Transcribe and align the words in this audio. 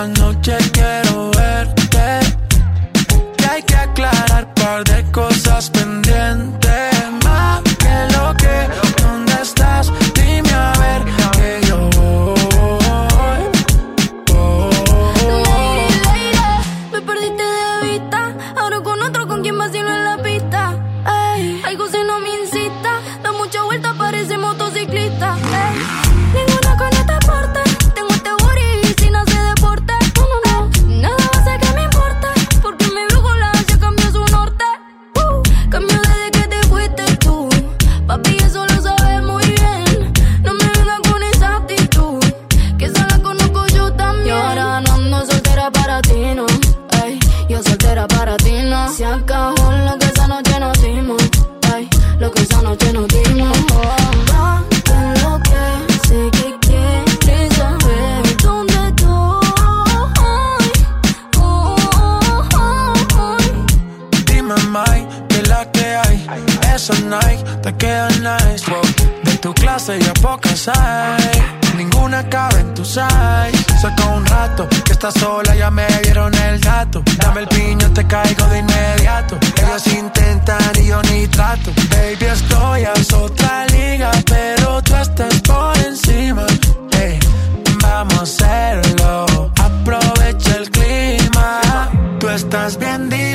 la 0.00 0.06
noche 0.06 0.56
quiero 0.72 1.30
verte. 1.32 2.20
Que 3.36 3.46
hay 3.46 3.62
que 3.62 3.76
aclarar 3.76 4.46
un 4.46 4.54
par 4.54 4.84
de 4.84 5.02
cosas. 5.12 5.70
Ninguna 71.76 72.28
cabe 72.28 72.60
en 72.60 72.74
tu 72.74 72.84
size. 72.84 73.64
Saca 73.80 74.04
un 74.06 74.26
rato 74.26 74.68
que 74.84 74.92
estás 74.92 75.14
sola, 75.14 75.54
ya 75.54 75.70
me 75.70 75.86
dieron 76.02 76.34
el 76.34 76.60
dato. 76.60 77.02
Dame 77.18 77.40
el 77.40 77.48
piño, 77.48 77.90
te 77.92 78.06
caigo 78.06 78.46
de 78.46 78.58
inmediato. 78.58 79.38
Ellos 79.62 79.86
intentan 79.86 80.72
y 80.82 80.86
yo 80.86 81.00
ni 81.02 81.26
trato. 81.28 81.72
Baby, 81.90 82.26
estoy 82.26 82.84
a 82.84 82.92
otra 83.16 83.66
liga, 83.66 84.10
pero 84.26 84.82
tú 84.82 84.94
estás 84.96 85.40
por 85.40 85.76
encima. 85.78 86.46
Hey, 86.92 87.18
vamos 87.82 88.18
a 88.18 88.22
hacerlo. 88.22 89.50
Aprovecha 89.56 90.56
el 90.56 90.70
clima. 90.70 91.88
Tú 92.18 92.28
estás 92.28 92.78
bien 92.78 93.09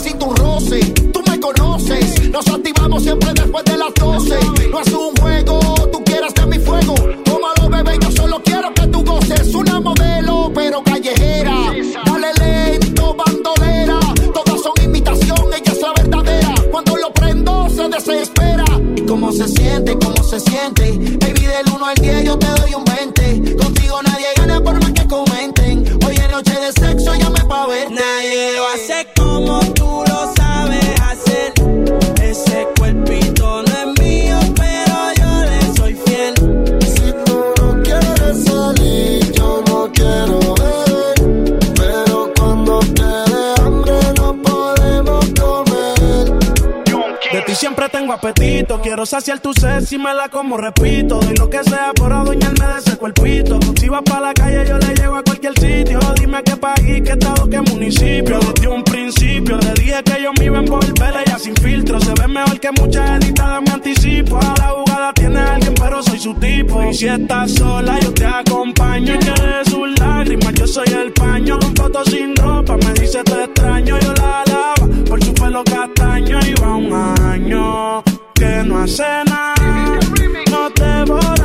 necesito 0.00 0.26
un 0.26 0.36
roce. 0.36 0.80
Tú 1.12 1.22
me 1.28 1.38
conoces, 1.38 2.30
nos 2.30 2.46
activamos 2.48 3.02
siempre 3.02 3.32
después 3.34 3.64
de 3.64 3.76
las 3.76 3.92
12. 3.94 4.38
No 4.70 4.80
Quiero 48.90 49.06
saciar 49.06 49.38
tu 49.38 49.52
sed 49.54 49.84
si 49.84 49.98
me 49.98 50.12
la 50.12 50.28
como, 50.28 50.56
repito. 50.56 51.20
Doy 51.20 51.36
lo 51.36 51.48
que 51.48 51.62
sea 51.62 51.92
por 51.94 52.12
adueñarme 52.12 52.66
de 52.66 52.78
ese 52.80 52.96
cuerpito. 52.96 53.60
Si 53.78 53.88
vas 53.88 54.02
para 54.02 54.20
la 54.20 54.34
calle, 54.34 54.66
yo 54.68 54.78
le 54.78 54.92
llego 54.96 55.14
a 55.14 55.22
cualquier 55.22 55.56
sitio. 55.60 56.00
Dime 56.18 56.42
qué 56.42 56.56
país, 56.56 57.00
qué 57.04 57.12
estado, 57.12 57.48
qué 57.48 57.60
municipio. 57.60 58.40
Desde 58.40 58.66
un 58.66 58.82
principio 58.82 59.58
le 59.58 59.74
dije 59.74 60.02
que 60.02 60.20
yo 60.20 60.32
me 60.36 60.46
iba 60.46 60.58
a 60.58 60.62
envolver 60.62 61.14
ya 61.24 61.38
sin 61.38 61.54
filtro. 61.54 62.00
Se 62.00 62.12
ve 62.20 62.26
mejor 62.26 62.58
que 62.58 62.72
muchas 62.72 63.22
editadas, 63.22 63.62
me 63.62 63.70
anticipo. 63.70 64.38
A 64.38 64.54
la 64.58 64.68
jugada 64.70 65.12
tiene 65.12 65.38
alguien, 65.38 65.74
pero 65.74 66.02
soy 66.02 66.18
su 66.18 66.34
tipo. 66.34 66.82
Y 66.82 66.92
si 66.92 67.06
estás 67.06 67.52
sola, 67.52 67.96
yo 68.00 68.12
te 68.12 68.26
acompaño. 68.26 69.14
Y 69.14 69.18
que 69.18 69.70
sus 69.70 70.00
lágrimas, 70.00 70.52
yo 70.54 70.66
soy 70.66 70.88
el 70.88 71.12
paño. 71.12 71.60
Con 71.60 71.76
fotos 71.76 72.08
sin 72.10 72.34
ropa, 72.34 72.76
me 72.76 72.92
dice 72.94 73.22
te 73.22 73.44
extraño. 73.44 74.00
Yo 74.00 74.12
la 74.14 74.42
alaba 74.42 74.74
por 75.08 75.24
su 75.24 75.32
pelo 75.32 75.62
castaño. 75.62 76.40
Va 76.60 76.74
un 76.74 76.92
año 76.92 78.02
que 78.40 78.64
no 78.64 78.78
hace 78.78 79.02
nada. 79.26 79.54
Nos 80.50 80.74
devoramos 80.74 81.39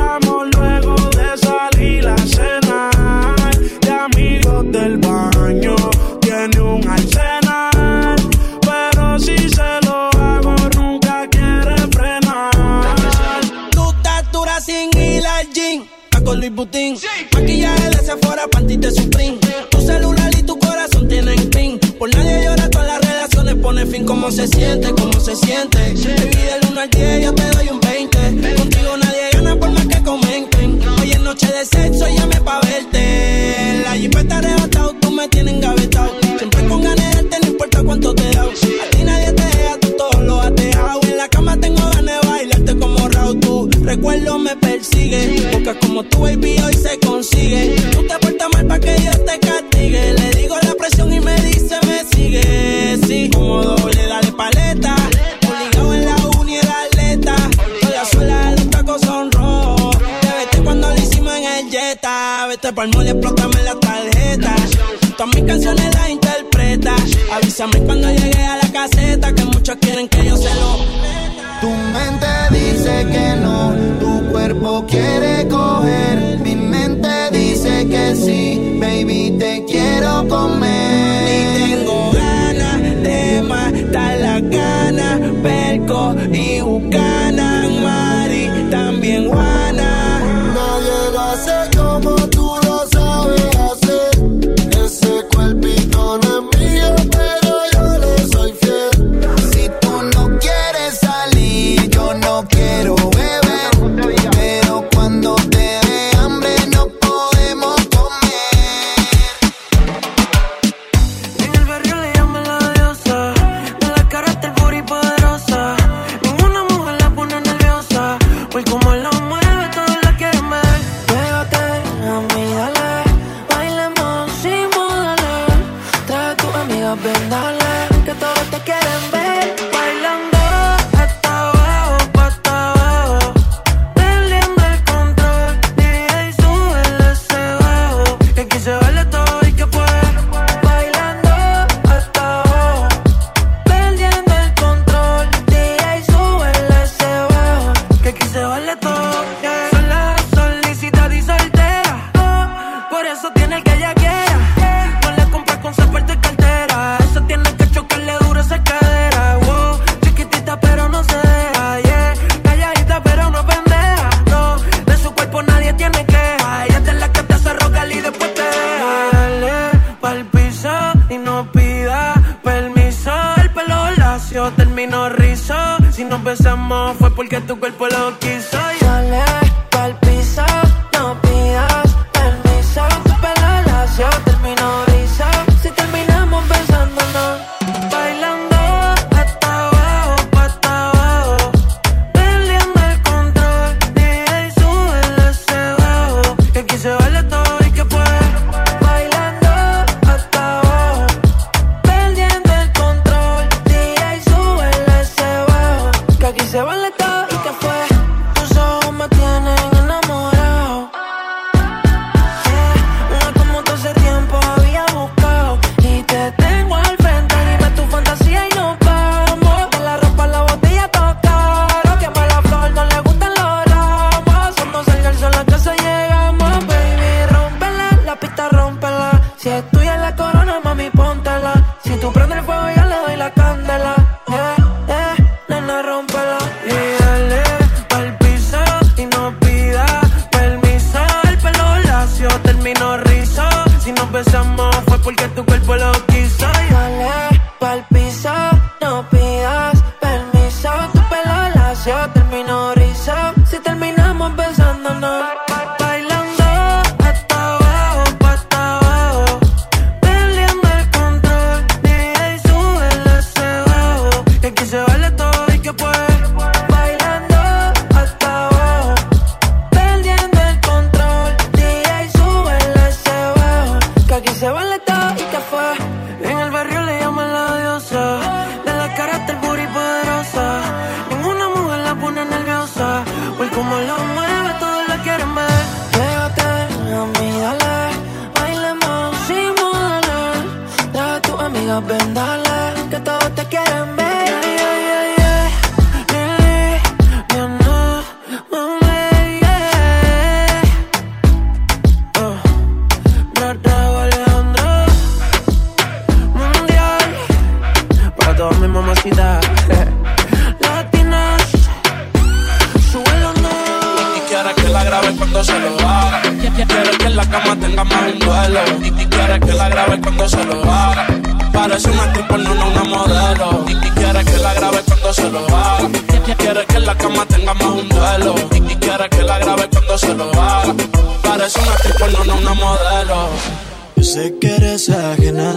Quiere 316.64 316.98
que 316.98 317.06
en 317.06 317.16
la 317.16 317.26
cama 317.28 317.56
tenga 317.60 317.84
más 317.84 318.18
duelo. 318.18 318.60
Y, 318.82 318.86
y 318.88 319.06
quiere 319.06 319.40
que 319.40 319.52
la 319.52 319.68
grabe 319.68 320.00
cuando 320.00 320.28
se 320.28 320.44
lo 320.44 320.62
haga. 320.64 321.06
Parece 321.52 321.90
una 321.90 322.02
actriz 322.04 322.26
porno, 322.26 322.54
no 322.54 322.66
una 322.68 322.84
modelo. 322.84 323.64
Y, 323.68 323.72
y 323.72 323.90
quiere 323.90 324.24
que 324.24 324.36
la 324.38 324.54
grabe 324.54 324.78
cuando 324.86 325.12
se 325.12 325.30
lo 325.30 325.46
haga. 325.46 325.88
Quiere 326.38 326.66
que 326.66 326.76
en 326.76 326.86
la 326.86 326.94
cama 326.96 327.26
tenga 327.26 327.54
más 327.54 327.66
un 327.66 327.88
duelo. 327.88 328.34
Y, 328.52 328.72
y 328.72 328.76
quiere 328.76 329.08
que 329.08 329.22
la 329.22 329.38
grabe 329.38 329.68
cuando 329.68 329.98
se 329.98 330.14
lo 330.14 330.30
haga. 330.32 330.74
Parece 331.22 331.60
una 331.60 331.72
actriz 331.72 331.94
porno, 331.98 332.24
no 332.24 332.36
una 332.36 332.54
modelo. 332.54 333.28
Yo 333.96 334.02
sé 334.02 334.34
que 334.40 334.54
eres 334.54 334.88
ajena, 334.90 335.52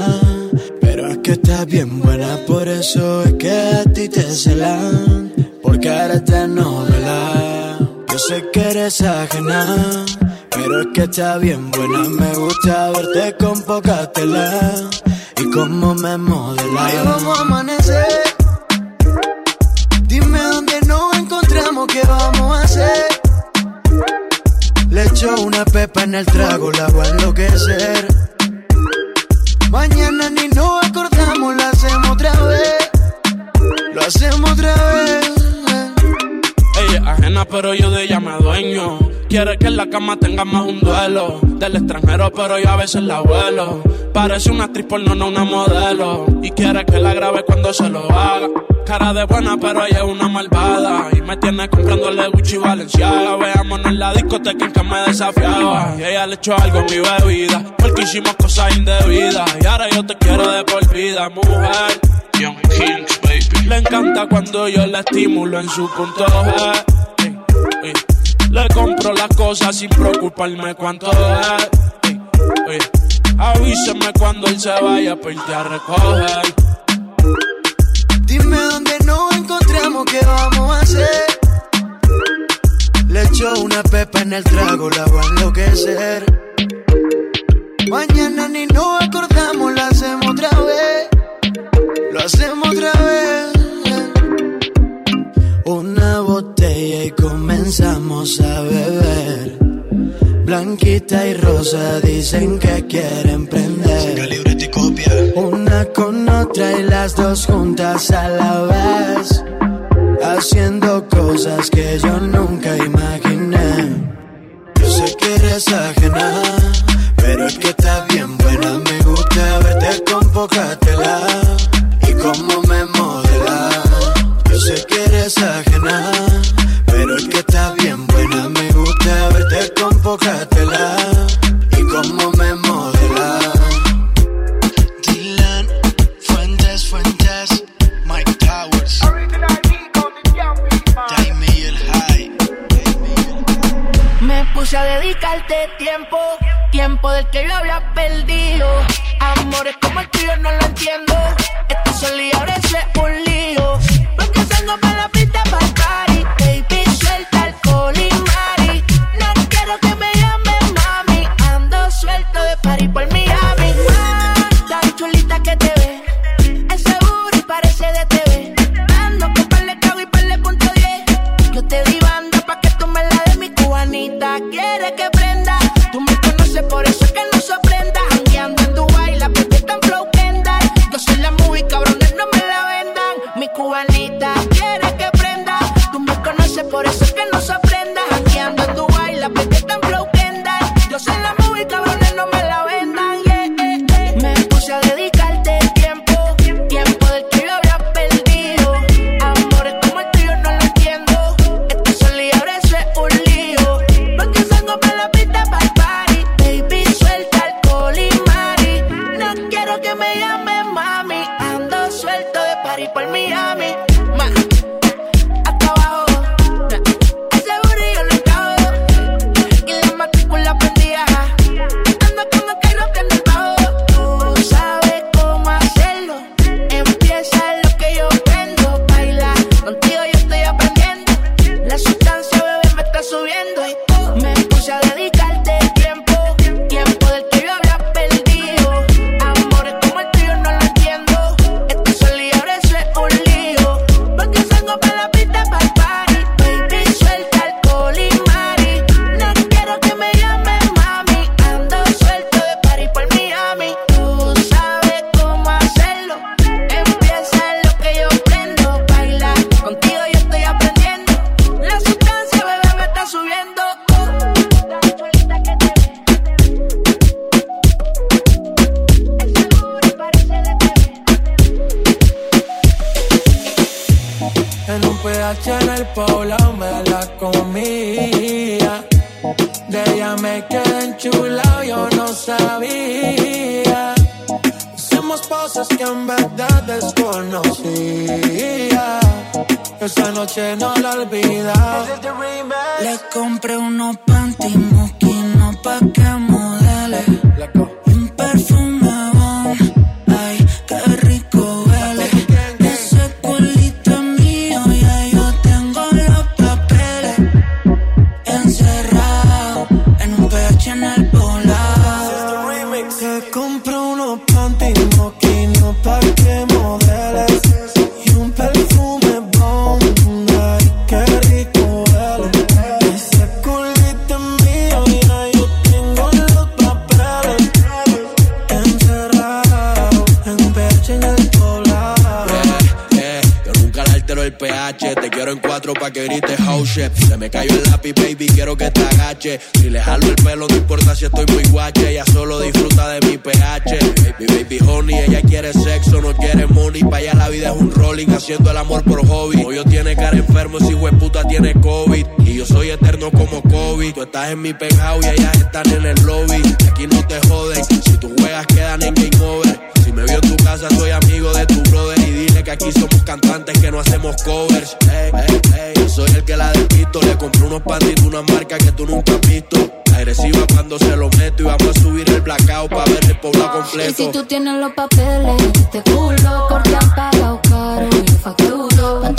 pero 0.82 1.12
es 1.12 1.18
que 1.20 1.34
estás 1.34 1.66
bien 1.66 2.00
buena, 2.02 2.38
por 2.48 2.68
eso 2.68 3.24
es 3.24 3.34
que 3.34 3.52
a 3.52 3.84
ti 3.84 4.08
te 4.10 4.24
celan, 4.24 5.32
porque 5.62 5.90
eres 5.90 6.26
de 6.26 6.48
novela. 6.48 7.78
Yo 8.12 8.18
sé 8.18 8.46
que 8.52 8.62
eres 8.62 9.02
ajena, 9.02 10.06
pero 10.52 10.82
es 10.82 10.88
que 10.94 11.04
estás 11.04 11.40
bien 11.40 11.72
buena, 11.72 12.00
me 12.00 12.34
gusta 12.36 12.92
verte 12.92 13.36
con 13.38 13.62
poca 13.64 14.12
tela 14.12 14.90
y 15.38 15.52
cómo 15.52 15.96
me 15.96 16.18
modela. 16.18 16.86
Ahí 16.86 16.98
vamos 17.06 17.38
a 17.38 17.42
amanecer. 17.42 18.24
Dime 20.04 20.42
dónde 20.42 20.82
nos 20.88 21.18
encontramos, 21.18 21.88
qué 21.88 22.02
vamos 22.08 22.58
a 22.58 22.64
hacer. 22.64 23.22
Le 24.90 25.04
echo 25.04 25.36
una 25.42 25.66
pepa 25.66 26.04
en 26.04 26.16
el 26.16 26.26
trago, 26.26 26.72
la 26.72 26.88
voy 26.88 27.06
a 27.06 27.10
enloquecer. 27.10 28.08
Mañana 29.70 30.30
ni 30.32 30.48
nos 30.50 30.84
acordamos, 30.84 31.56
lo 31.56 31.64
hacemos 31.64 32.10
otra 32.10 32.32
vez. 32.44 32.90
Lo 33.94 34.02
hacemos 34.02 34.52
otra 34.52 34.74
vez. 34.94 35.29
Ajena, 37.30 37.46
pero 37.46 37.76
yo 37.76 37.92
de 37.92 38.06
ella 38.06 38.20
me 38.20 38.32
dueño. 38.40 38.98
Quiere 39.30 39.56
que 39.60 39.68
en 39.68 39.78
la 39.78 39.88
cama 39.88 40.18
tenga 40.18 40.46
más 40.46 40.66
un 40.66 40.80
duelo. 40.80 41.40
Del 41.44 41.76
extranjero, 41.76 42.34
pero 42.34 42.58
yo 42.58 42.68
a 42.68 42.76
veces 42.76 43.04
la 43.04 43.20
vuelo. 43.20 43.84
Parece 44.12 44.50
una 44.50 44.64
actriz 44.64 44.88
porno, 44.88 45.14
no 45.14 45.28
una 45.28 45.44
modelo. 45.44 46.26
Y 46.42 46.50
quiere 46.50 46.84
que 46.86 46.98
la 46.98 47.14
grabe 47.14 47.44
cuando 47.46 47.72
se 47.72 47.88
lo 47.88 48.10
haga. 48.10 48.48
Cara 48.84 49.14
de 49.14 49.26
buena, 49.26 49.58
pero 49.62 49.86
ella 49.86 49.98
es 49.98 50.04
una 50.06 50.28
malvada. 50.28 51.10
Y 51.16 51.22
me 51.22 51.38
tiene 51.38 51.70
comprándole 51.70 52.30
Gucci 52.30 52.56
y 52.56 52.58
Valenciaga. 52.58 53.36
Veámonos 53.36 53.86
en 53.86 54.00
la 54.00 54.12
discoteca 54.12 54.66
en 54.66 54.72
que 54.72 54.84
me 54.84 55.00
desafiaba. 55.02 55.94
Y 56.00 56.04
ella 56.06 56.26
le 56.26 56.34
echó 56.34 56.56
algo 56.60 56.80
en 56.80 56.86
mi 56.86 56.98
bebida. 56.98 57.64
Porque 57.78 58.02
hicimos 58.02 58.34
cosas 58.38 58.76
indebidas. 58.76 59.56
Y 59.62 59.68
ahora 59.68 59.88
yo 59.92 60.04
te 60.04 60.16
quiero 60.16 60.50
de 60.50 60.64
por 60.64 60.92
vida, 60.92 61.30
mujer. 61.30 62.00
Young 62.40 62.58
Kings, 62.62 63.22
baby. 63.22 63.68
Le 63.68 63.78
encanta 63.78 64.26
cuando 64.28 64.68
yo 64.68 64.88
la 64.88 65.02
estimulo 65.02 65.60
en 65.60 65.70
su 65.70 65.88
punto 65.92 66.26
G. 66.26 66.99
Le 68.52 68.68
compro 68.74 69.14
las 69.14 69.30
cosas 69.36 69.76
sin 69.76 69.90
preocuparme 69.90 70.76
cuánto 70.76 71.12
es. 71.12 71.70
Ey. 72.68 72.80
Avíseme 73.38 74.12
cuando 74.18 74.48
él 74.48 74.60
se 74.60 74.70
vaya 74.70 75.16
para 75.16 75.34
irte 75.34 75.54
a 75.54 75.64
recoger. 75.64 76.56
Dime 78.24 78.58
dónde 78.58 78.98
nos 79.06 79.34
encontramos, 79.36 80.06
qué 80.06 80.20
vamos 80.26 80.76
a 80.76 80.82
hacer. 80.82 81.40
Le 83.08 83.24
echo 83.24 83.54
una 83.62 83.82
pepa 83.84 84.22
en 84.22 84.34
el 84.34 84.44
trago, 84.44 84.90
la 84.90 85.06
voy 85.06 85.22
a 85.24 85.30
enloquecer. 85.30 86.26
Mañana 87.90 88.50
ni 88.50 88.66
nos 88.68 89.02
acordamos, 89.02 89.74
lo 89.74 89.82
hacemos 89.82 90.28
otra 90.28 90.50
vez. 90.50 91.08
Lo 92.12 92.20
hacemos 92.20 92.70
otra 92.70 92.92
vez. 92.94 93.19
Y 97.10 97.22
comenzamos 97.22 98.40
a 98.40 98.62
beber. 98.62 99.58
Blanquita 100.46 101.28
y 101.28 101.34
rosa 101.36 102.00
dicen 102.02 102.60
que 102.60 102.86
quieren 102.88 103.48
prender. 103.48 104.30
Una 105.36 105.86
con 105.86 106.28
otra 106.30 106.80
y 106.80 106.84
las 106.84 107.16
dos 107.16 107.46
juntas 107.46 108.12
a 108.12 108.30
la 108.30 108.62
vez. 108.62 109.44
Haciendo 110.22 111.08
cosas 111.08 111.70
que 111.70 112.00
yo 112.00 112.20
nunca 112.20 112.78
imaginé. 112.78 113.96
Yo 114.80 114.90
sé 114.90 115.16
que 115.18 115.36
eres 115.36 115.68
ajena, 115.68 116.42
pero 117.16 117.48
es 117.48 117.58
que 117.58 117.70
estás 117.70 118.08
bien 118.14 118.38
buena. 118.38 118.80
Me 118.80 119.00
gusta 119.04 119.60
verte 119.60 120.04
con 120.12 120.32
poca 120.32 120.78
tela 120.80 121.50
verte 130.18 130.99
desconocía. 286.70 288.20
Esa 289.82 290.12
noche 290.12 290.56
no 290.58 290.76
la 290.76 290.92
olvidaba. 290.92 291.86
Le 292.82 293.00
compré 293.14 293.58
unos 293.58 293.98
panty 294.06 294.54
pa' 295.64 295.80
que 295.94 296.10
modele. 296.30 297.02
Un 297.86 298.10
perfume 298.10 298.89
Si 339.20 339.70
le 339.70 339.82
jalo 339.82 340.08
el 340.08 340.16
pelo, 340.16 340.48
no 340.48 340.56
importa 340.56 340.96
si 340.96 341.04
estoy 341.04 341.26
muy 341.34 341.44
guache. 341.52 341.92
Ella 341.92 342.06
solo 342.06 342.40
disfruta 342.40 342.88
de 342.88 343.06
mi 343.06 343.18
pH. 343.18 343.78
Baby, 344.18 344.26
baby, 344.28 344.60
honey, 344.66 344.98
ella 344.98 345.22
quiere 345.22 345.52
sexo, 345.52 346.00
no 346.00 346.16
quiere 346.16 346.48
money. 346.48 346.84
Pa' 346.84 346.98
allá 346.98 347.16
la 347.16 347.28
vida 347.28 347.50
es 347.50 347.60
un 347.60 347.70
rolling, 347.70 348.08
haciendo 348.08 348.50
el 348.50 348.56
amor 348.56 348.82
por 348.86 349.06
hobby. 349.06 349.44
Hoyo 349.44 349.66
tiene 349.66 349.98
cara 349.98 350.16
enfermo, 350.16 350.60
si 350.60 350.74
puta 350.98 351.28
tiene 351.28 351.54
COVID. 351.60 352.06
Y 352.20 352.36
yo 352.36 352.46
soy 352.46 352.70
eterno 352.70 353.12
como 353.12 353.42
COVID. 353.42 353.94
Tú 353.94 354.04
estás 354.04 354.30
en 354.30 354.42
mi 354.42 354.54
penthouse 354.54 355.06
y 355.06 355.10
ellas 355.10 355.36
están 355.36 355.70
en 355.70 355.86
el 355.86 356.02
lobby. 356.06 356.42
Aquí 356.72 356.88
no 356.88 357.06
te 357.06 357.20
joden, 357.28 357.62
si 357.66 357.98
tú 357.98 358.14
juegas 358.20 358.48
quedan 358.48 358.82
en 358.84 358.94
game 358.96 359.26
over. 359.26 359.60
Si 359.84 359.92
me 359.92 360.04
vio 360.06 360.16
en 360.16 360.22
tu 360.22 360.44
casa, 360.46 360.70
soy 360.78 360.92
amigo 360.92 361.34
de 361.34 361.46
tu 361.46 361.62
brother. 361.70 361.99
Y 362.40 362.44
que 362.44 362.52
aquí 362.52 362.72
somos 362.72 363.04
cantantes 363.04 363.60
que 363.60 363.70
no 363.70 363.82
hacemos 363.82 364.16
covers. 364.24 364.78
Ey, 364.90 365.12
ey, 365.14 365.74
ey, 365.76 365.90
soy 365.90 366.10
el 366.12 366.24
que 366.24 366.38
la 366.38 366.52
despisto. 366.54 367.02
Le 367.02 367.18
compré 367.18 367.44
unos 367.44 367.62
de 367.66 368.08
una 368.08 368.22
marca 368.22 368.58
que 368.58 368.72
tú 368.72 368.86
nunca 368.86 369.12
has 369.16 369.22
visto. 369.30 369.58
Agresiva 369.94 370.46
cuando 370.54 370.80
se 370.80 370.96
lo 370.96 371.10
meto. 371.18 371.44
Y 371.44 371.46
vamos 371.48 371.68
a 371.76 371.82
subir 371.82 372.10
el 372.10 372.22
blackout 372.22 372.70
para 372.70 372.86
ver 372.86 373.04
el 373.04 373.20
pueblo 373.20 373.44
Y 373.44 373.58
completo. 373.58 373.94
si 373.94 374.08
tú 374.08 374.24
tienes 374.24 374.54
los 374.58 374.72
papeles, 374.72 375.42
este 375.54 375.82
culo 375.92 376.48
corte 376.48 376.78
han 376.80 376.96
pagado 376.96 377.42
caro 377.42 377.90
y 377.92 378.06
yo 378.10 378.18
facturo. 378.20 379.19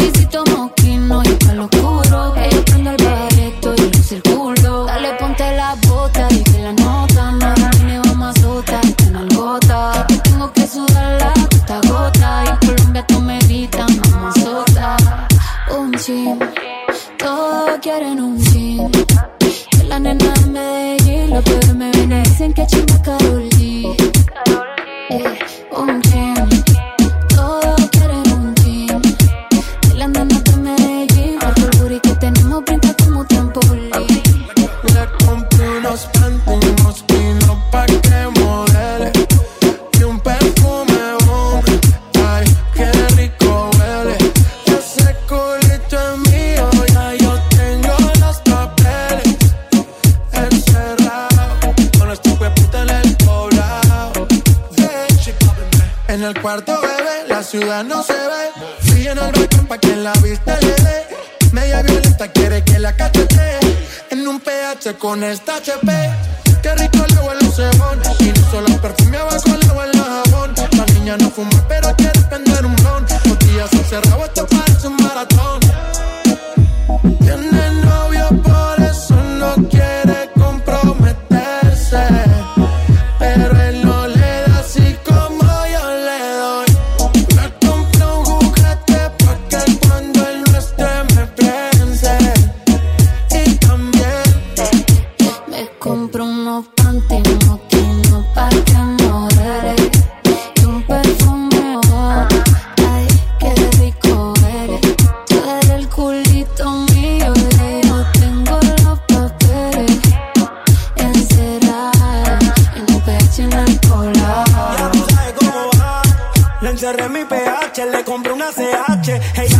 Encerré 116.90 117.08
mi 117.08 117.24
PH, 117.24 117.86
le 117.86 118.02
compré 118.02 118.32
una 118.32 118.50
CH. 118.50 119.59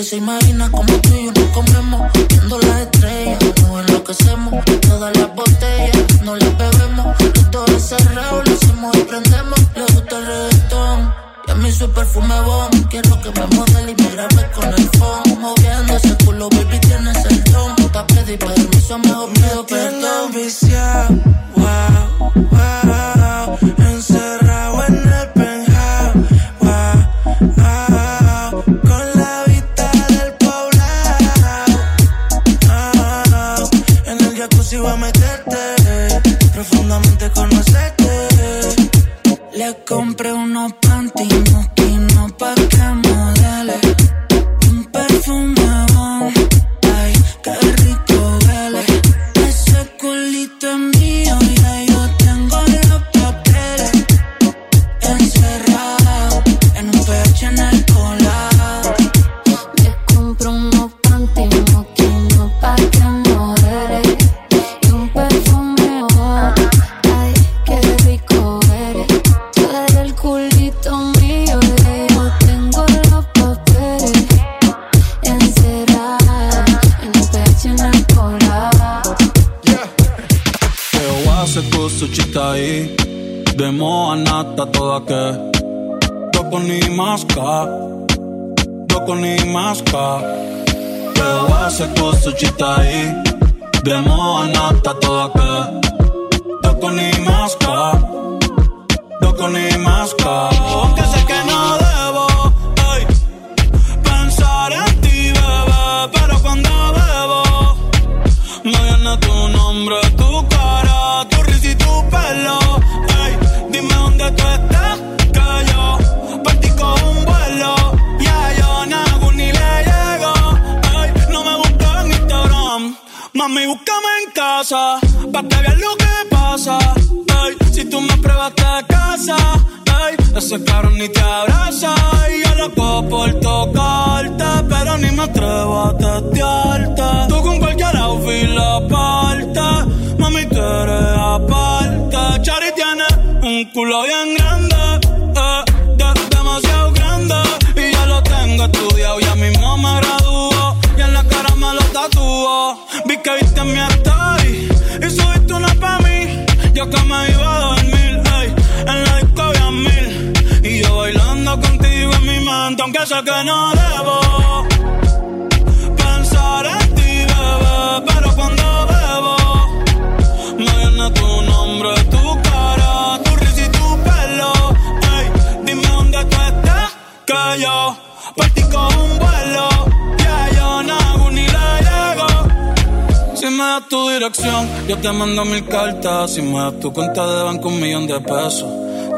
Nadie 0.00 0.10
se 0.12 0.16
imagina 0.16 0.70
como 0.70 0.94
tú 1.02 1.10
y 1.14 1.26
yo 1.26 1.32
nos 1.32 1.50
comemos. 1.50 2.10
Viendo 2.30 2.58
las 2.58 2.80
estrellas, 2.80 3.38
nos 3.60 3.80
enloquecemos. 3.86 4.64
Todas 4.88 5.14
las 5.14 5.34
botellas, 5.34 6.22
no 6.22 6.36
las 6.36 6.56
bebemos. 6.56 7.06
Los 7.20 7.50
dos 7.50 7.70
encerrados, 7.70 8.48
lo 8.48 8.54
hacemos 8.54 8.96
y 8.96 9.00
prendemos. 9.00 9.60
Le 9.76 9.82
gusta 9.82 10.16
el 10.16 10.26
reggaetón. 10.26 11.14
Y 11.46 11.50
a 11.50 11.54
mí 11.56 11.70
su 11.70 11.90
perfume 11.90 12.40
bon. 12.46 12.70
Quiero 12.88 13.20
que 13.20 13.30
me 13.40 13.46
modele 13.54 13.92
y 13.92 14.02
me 14.02 14.08
grabe 14.08 14.50
con 14.54 14.68
el 14.72 14.88
phone. 14.96 15.38
Moviendo 15.38 15.94
ese 15.94 16.16
culo, 16.24 16.48
baby, 16.48 16.78
tienes 16.78 17.24
el 17.26 17.44
don. 17.52 17.76
Pa' 17.92 18.06
pedir 18.06 18.38
permiso, 18.38 18.98
mejor 19.00 19.32
pido 19.34 19.66
perdón. 19.66 20.32
viciado, 20.32 21.08
wow, 21.56 22.32
wow, 22.50 22.79
ni 89.80 89.92
maska 89.92 90.20
Ewa 91.16 91.70
se 91.70 91.86
kusu 91.86 92.32
chitai 92.32 93.14
Demo 93.84 94.38
anata 94.38 94.94
toda 95.00 95.28
que 95.34 95.80
Doko 96.62 96.90
ni 96.90 97.10
maska 97.24 97.92
Doko 99.20 99.48
ni 99.48 99.78
maska 99.78 100.50
casa, 124.34 124.98
pa' 125.32 125.42
que 125.42 125.76
lo 125.76 125.96
que 125.96 126.14
pasa. 126.30 126.78
Si 127.72 127.84
tú 127.86 128.00
me 128.00 128.16
pruebas 128.18 128.52
te 128.54 128.62
casa, 128.88 129.36
ey, 130.06 130.16
ese 130.36 130.62
cabrón 130.64 130.98
ni 130.98 131.08
te 131.08 131.20
abraza. 131.20 131.94
Y 132.34 132.44
yo 132.46 132.54
loco 132.56 133.08
por 133.08 133.32
tocarte, 133.40 134.44
pero 134.68 134.98
ni 134.98 135.10
me 135.12 135.22
atrevo 135.22 135.80
a 135.86 135.96
testearte. 135.96 137.02
Tú 137.28 137.42
con 137.42 137.58
cualquier 137.58 137.96
outfit 137.96 138.48
la 138.50 138.80
parte, 138.88 139.60
mami, 140.18 140.46
tú 140.46 140.60
eres 140.60 141.16
aparte. 141.18 142.42
Chari 142.42 142.70
tiene 142.74 143.06
un 143.42 143.64
culo 143.72 144.02
bien 144.02 144.34
grande, 144.36 144.76
eh, 145.36 145.64
de- 145.96 146.36
demasiado 146.36 146.92
grande. 146.92 147.34
Y 147.76 147.92
ya 147.92 148.06
lo 148.06 148.22
tengo 148.22 148.64
estudiado, 148.64 149.20
ya 149.20 149.34
mismo 149.36 149.76
me 149.78 149.94
graduó. 150.00 150.76
Y 150.98 151.00
en 151.00 151.14
la 151.14 151.24
cara 151.24 151.54
me 151.56 151.74
lo 151.74 151.82
tatuó. 151.96 152.86
Vi 153.06 153.16
que 153.18 153.30
viste 153.40 153.64
mi 153.64 153.78
Yo 156.74 156.88
que 156.88 157.02
me 157.02 157.30
iba 157.30 157.56
a 157.56 157.60
dormir, 157.60 158.22
ey, 158.40 158.54
en 158.86 159.04
la 159.04 159.16
disco 159.18 159.70
mil. 159.72 160.32
Y 160.62 160.82
yo 160.82 160.96
bailando 160.96 161.60
contigo 161.60 162.12
en 162.12 162.22
mi 162.22 162.40
mente, 162.44 162.82
aunque 162.82 163.06
sé 163.06 163.16
que 163.24 163.44
no 163.44 163.70
debo 163.70 164.29
tu 183.88 184.10
dirección, 184.10 184.68
yo 184.88 184.96
te 184.98 185.12
mando 185.12 185.44
mil 185.44 185.66
cartas. 185.66 186.32
Si 186.32 186.42
me 186.42 186.58
das 186.58 186.78
tu 186.80 186.92
cuenta 186.92 187.26
de 187.26 187.42
banco, 187.44 187.68
un 187.68 187.80
millón 187.80 188.06
de 188.06 188.20
pesos. 188.20 188.68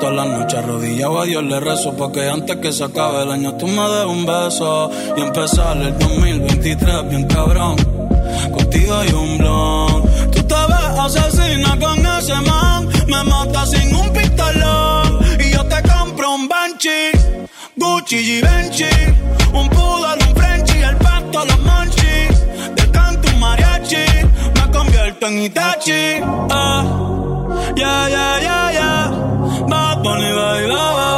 Todas 0.01 0.15
las 0.15 0.27
noches 0.27 0.59
arrodillado 0.59 1.21
a 1.21 1.25
Dios 1.25 1.45
le 1.45 1.61
rezo 1.61 1.95
Porque 1.95 2.29
antes 2.29 2.57
que 2.57 2.73
se 2.73 2.83
acabe 2.83 3.23
el 3.23 3.31
año 3.31 3.55
tú 3.55 3.67
me 3.69 3.83
des 3.89 4.07
un 4.07 4.27
beso. 4.27 4.91
Y 5.17 5.21
empezar 5.21 5.77
el 5.77 5.99
2023 5.99 7.09
bien 7.09 7.27
cabrón. 7.29 7.77
Contigo 8.53 8.95
hay 8.95 9.13
un 9.13 9.39
blon. 9.39 10.03
Tú 10.33 10.43
te 10.43 10.55
ves 10.55 10.99
asesina 10.99 11.79
con 11.79 12.07
ese 12.07 12.35
man. 12.41 12.89
Me 13.07 13.23
mata 13.25 13.67
sin 13.67 13.95
un 13.95 14.13
pistolón. 14.13 15.19
Y 15.39 15.51
yo 15.53 15.65
te 15.67 15.83
compro 15.83 16.35
un 16.35 16.49
Banshee 16.49 17.13
Gucci 17.77 18.19
Givenchy. 18.19 18.85
Un 19.53 19.69
poodle, 19.69 20.25
un 20.29 20.37
Frenchy 20.37 20.79
El 20.83 20.97
pasto, 20.97 21.45
los 21.45 21.59
monchis 21.61 21.82
convierto 24.73 25.27
en 25.27 25.39
Itachi. 25.43 26.21
Ah. 26.51 26.83
Yeah, 27.77 28.09
yeah, 28.09 28.41
yeah, 28.47 28.73
yeah. 28.79 29.05
Bad 29.71 30.03
Bunny, 30.03 30.31
ba, 30.39 30.49
ba, 30.73 30.89
ba. 30.99 31.09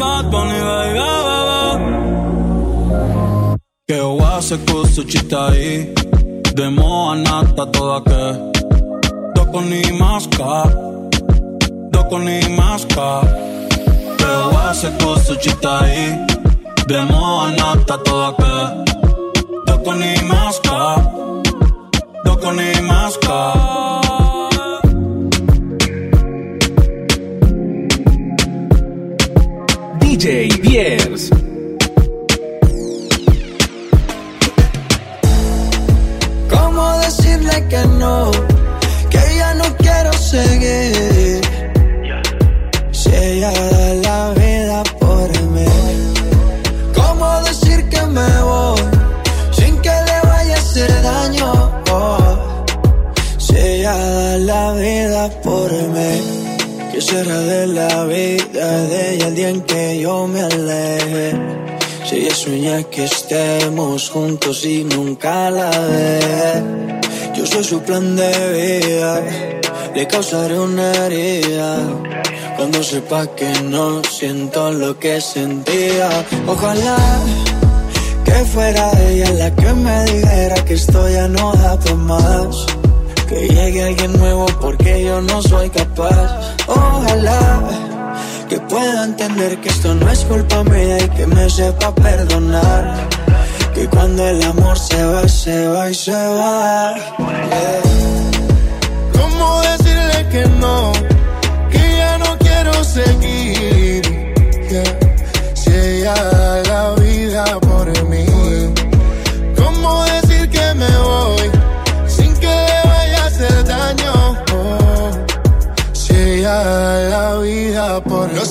Bad 0.00 0.24
Bunny, 0.30 0.58
ba, 0.68 0.78
ba, 1.26 1.38
ba. 1.48 1.60
Que 3.88 4.00
wase 4.00 4.56
kusu 4.66 5.02
chitai 5.04 5.92
Demo 6.54 7.10
anata 7.12 7.66
toda 7.72 8.00
que. 8.08 8.24
Doko 9.34 9.60
ni 9.60 9.82
maska 10.00 10.52
Doko 11.92 12.18
ni 12.18 12.38
maska 12.58 13.08
Que 14.18 14.32
wase 14.54 14.88
kusu 15.00 15.34
chitai 15.42 16.26
Demo 16.86 17.40
anata 17.44 17.96
toda 18.04 18.30
que. 18.38 18.54
Doko 19.66 19.92
ni 20.00 20.12
maska 22.24 22.30
Doko 22.30 22.52
ni 22.52 22.80
maska 22.82 23.38
DJ 30.00 30.48
Piers. 30.62 31.30
¿Cómo 36.50 36.98
decirle 36.98 37.66
que 37.68 37.86
no? 37.98 38.30
Que 39.10 39.36
ya 39.36 39.54
no 39.54 39.64
quiero 39.78 40.12
seguir. 40.12 41.40
Si 42.92 43.10
ella 43.14 43.52
el 59.32 59.36
día 59.36 59.48
en 59.48 59.60
que 59.62 60.00
yo 60.00 60.26
me 60.26 60.40
aleje? 60.42 61.32
Si 62.04 62.16
ella 62.16 62.34
sueña 62.34 62.82
que 62.84 63.04
estemos 63.04 64.10
juntos 64.10 64.64
y 64.64 64.84
nunca 64.84 65.50
la 65.50 65.70
ve. 65.70 66.20
Yo 67.34 67.46
soy 67.46 67.64
su 67.64 67.80
plan 67.80 68.14
de 68.14 68.30
vida, 68.60 69.22
le 69.94 70.06
causaré 70.06 70.58
una 70.58 70.92
herida. 71.06 71.78
Cuando 72.56 72.82
sepa 72.82 73.26
que 73.34 73.50
no 73.62 74.02
siento 74.04 74.70
lo 74.72 74.98
que 74.98 75.20
sentía. 75.20 76.10
Ojalá 76.46 76.98
que 78.24 78.34
fuera 78.52 78.90
ella 79.08 79.30
la 79.32 79.54
que 79.54 79.72
me 79.72 80.04
dijera 80.04 80.56
que 80.66 80.74
esto 80.74 81.08
ya 81.08 81.26
no 81.28 81.52
da 81.54 81.78
para 81.78 81.94
más. 81.94 82.66
Que 83.28 83.48
llegue 83.48 83.84
alguien 83.84 84.12
nuevo 84.18 84.46
porque 84.60 85.04
yo 85.04 85.22
no 85.22 85.40
soy 85.40 85.70
capaz. 85.70 86.54
Ojalá 86.66 87.91
que 88.52 88.60
pueda 88.60 89.04
entender 89.04 89.58
que 89.62 89.70
esto 89.70 89.94
no 89.94 90.10
es 90.10 90.26
culpa 90.26 90.62
mía 90.64 90.98
y 90.98 91.08
que 91.16 91.26
me 91.26 91.48
sepa 91.48 91.94
perdonar. 91.94 93.08
Que 93.74 93.86
cuando 93.88 94.28
el 94.28 94.42
amor 94.42 94.78
se 94.78 95.02
va, 95.06 95.26
se 95.26 95.68
va 95.68 95.88
y 95.88 95.94
se 95.94 96.12
va. 96.12 96.94
Yeah. 97.18 97.82
¿Cómo 99.18 99.62
decirle 99.62 100.28
que 100.30 100.44
no? 100.60 100.92
Que 101.70 101.96
ya 101.96 102.18
no 102.18 102.36
quiero 102.44 102.84
seguir. 102.84 104.02
Yeah. 104.68 104.98
Si 105.54 105.70
ella 105.70 106.14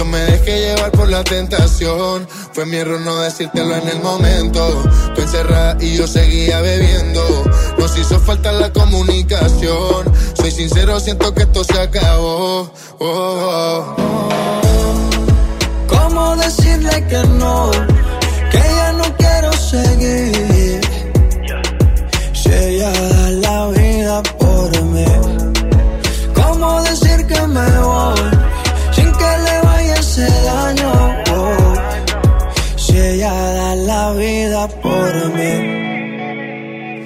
Yo 0.00 0.06
me 0.06 0.18
dejé 0.18 0.58
llevar 0.58 0.90
por 0.92 1.10
la 1.10 1.22
tentación. 1.22 2.26
Fue 2.54 2.64
mi 2.64 2.76
error 2.76 3.02
no 3.02 3.20
decírtelo 3.20 3.76
en 3.76 3.86
el 3.86 4.00
momento. 4.00 4.82
Tú 5.14 5.20
encerrada 5.20 5.76
y 5.78 5.94
yo 5.94 6.06
seguía 6.06 6.62
bebiendo. 6.62 7.20
Nos 7.78 7.98
hizo 7.98 8.18
falta 8.18 8.50
la 8.50 8.72
comunicación. 8.72 10.10
Soy 10.32 10.52
sincero, 10.52 10.98
siento 11.00 11.34
que 11.34 11.42
esto 11.42 11.64
se 11.64 11.78
acabó. 11.78 12.72
Oh, 12.98 13.04
oh, 13.04 13.94
oh. 13.98 15.06
¿Cómo 15.86 16.34
decirle 16.36 17.06
que 17.06 17.22
no? 17.34 17.70
Que 18.50 18.58
ya 18.58 18.92
no 18.94 19.04
quiero 19.18 19.52
seguir. 19.52 20.29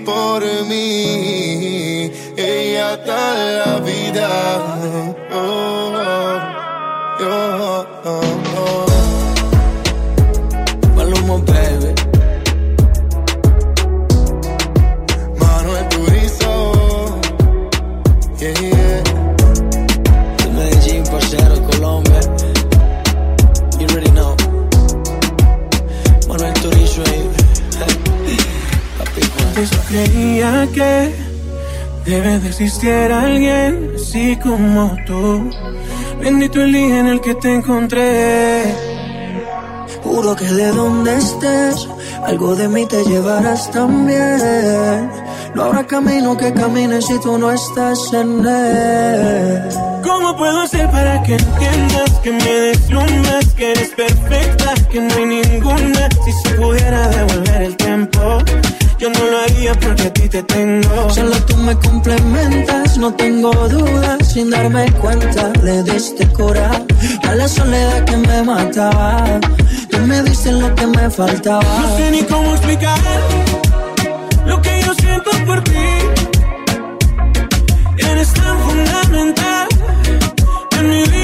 Por 0.04 0.42
mí. 0.68 2.12
Ella 2.36 2.96
da 2.96 3.34
la 3.34 3.80
vida. 3.80 4.73
Creía 29.94 30.66
que 30.74 31.14
debe 32.04 32.40
de 32.40 32.48
existir 32.48 33.12
alguien 33.12 33.92
así 33.94 34.36
como 34.42 34.96
tú. 35.06 35.50
Bendito 36.20 36.62
el 36.62 36.72
día 36.72 36.98
en 36.98 37.06
el 37.06 37.20
que 37.20 37.34
te 37.36 37.54
encontré. 37.54 38.64
Juro 40.02 40.34
que 40.34 40.46
de 40.46 40.68
donde 40.72 41.16
estés, 41.16 41.88
algo 42.24 42.56
de 42.56 42.66
mí 42.68 42.86
te 42.86 43.04
llevarás 43.04 43.70
también. 43.70 45.10
No 45.54 45.62
habrá 45.64 45.86
camino 45.86 46.36
que 46.36 46.52
camine 46.52 47.00
si 47.00 47.16
tú 47.20 47.38
no 47.38 47.52
estás 47.52 47.98
en 48.12 48.44
él. 48.44 49.68
¿Cómo 50.02 50.36
puedo 50.36 50.62
hacer 50.62 50.90
para 50.90 51.22
que 51.22 51.34
entiendas 51.34 52.10
que 52.22 52.32
me 52.32 52.52
deslumbras, 52.66 53.46
que 53.56 53.70
eres 53.70 53.90
perfecta, 53.90 54.74
que 54.90 55.00
no 55.00 55.14
hay 55.14 55.26
ninguna? 55.26 56.08
Si 56.24 56.32
se 56.42 56.54
pudiera 56.56 57.08
devolver 57.08 57.62
el 57.62 57.76
tiempo, 57.76 58.38
yo 58.98 59.10
no 59.10 59.24
lo 59.24 59.38
haría 59.38 59.74
porque 59.74 60.02
a 60.02 60.12
ti 60.12 60.28
te 60.28 60.42
tengo. 60.42 61.10
Solo 61.10 61.36
tú 61.46 61.56
me 61.56 61.74
complementas, 61.76 62.96
no 62.98 63.12
tengo 63.14 63.52
dudas. 63.68 64.28
Sin 64.32 64.50
darme 64.50 64.90
cuenta, 64.92 65.50
le 65.62 65.82
diste 65.82 66.26
cura 66.28 66.70
a 67.28 67.34
la 67.34 67.48
soledad 67.48 68.04
que 68.04 68.16
me 68.16 68.42
mataba. 68.42 69.40
Tú 69.90 69.98
me 69.98 70.22
diste 70.22 70.52
lo 70.52 70.74
que 70.74 70.86
me 70.86 71.10
faltaba. 71.10 71.64
No 71.80 71.96
sé 71.96 72.10
ni 72.10 72.22
cómo 72.22 72.50
explicar 72.54 72.98
lo 74.46 74.60
que 74.62 74.82
yo 74.82 74.94
siento 74.94 75.30
por 75.46 75.62
ti. 75.62 75.72
Eres 77.98 78.32
tan 78.32 78.58
fundamental 78.60 79.68
en 80.78 80.90
mi 80.90 81.02
vida, 81.04 81.23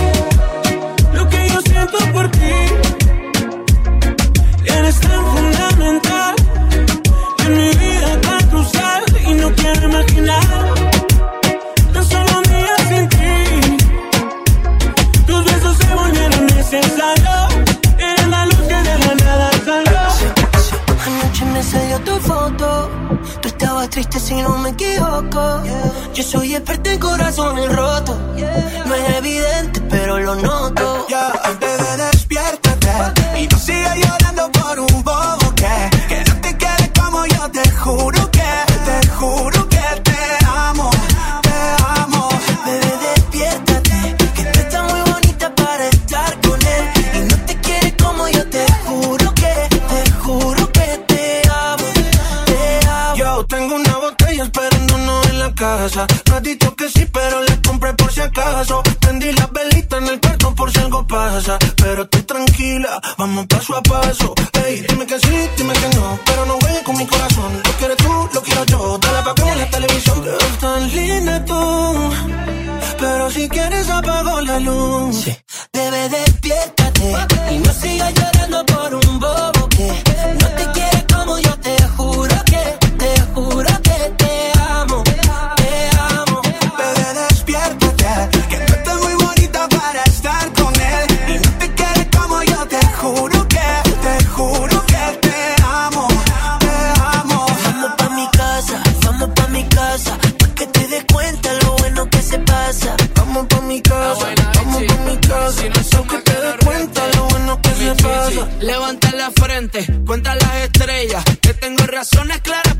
Yo 26.13 26.23
soy 26.23 26.55
experto 26.55 26.89
en 26.89 26.99
corazones 26.99 27.73
rotos. 27.73 28.17
No 28.85 28.95
es 28.95 29.15
evidente, 29.17 29.81
pero 29.89 30.19
lo 30.19 30.35
noto. 30.35 30.70
corazón 112.01 112.31
es 112.31 112.41
claro. 112.41 112.70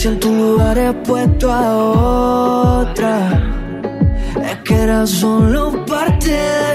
Si 0.00 0.08
en 0.08 0.18
tu 0.18 0.30
lugar 0.34 0.78
he 0.78 0.94
puesto 0.94 1.52
a 1.52 1.76
otra, 2.80 3.18
es 4.42 4.56
que 4.64 4.74
era 4.74 5.06
solo 5.06 5.84
parte 5.84 6.30
de 6.30 6.69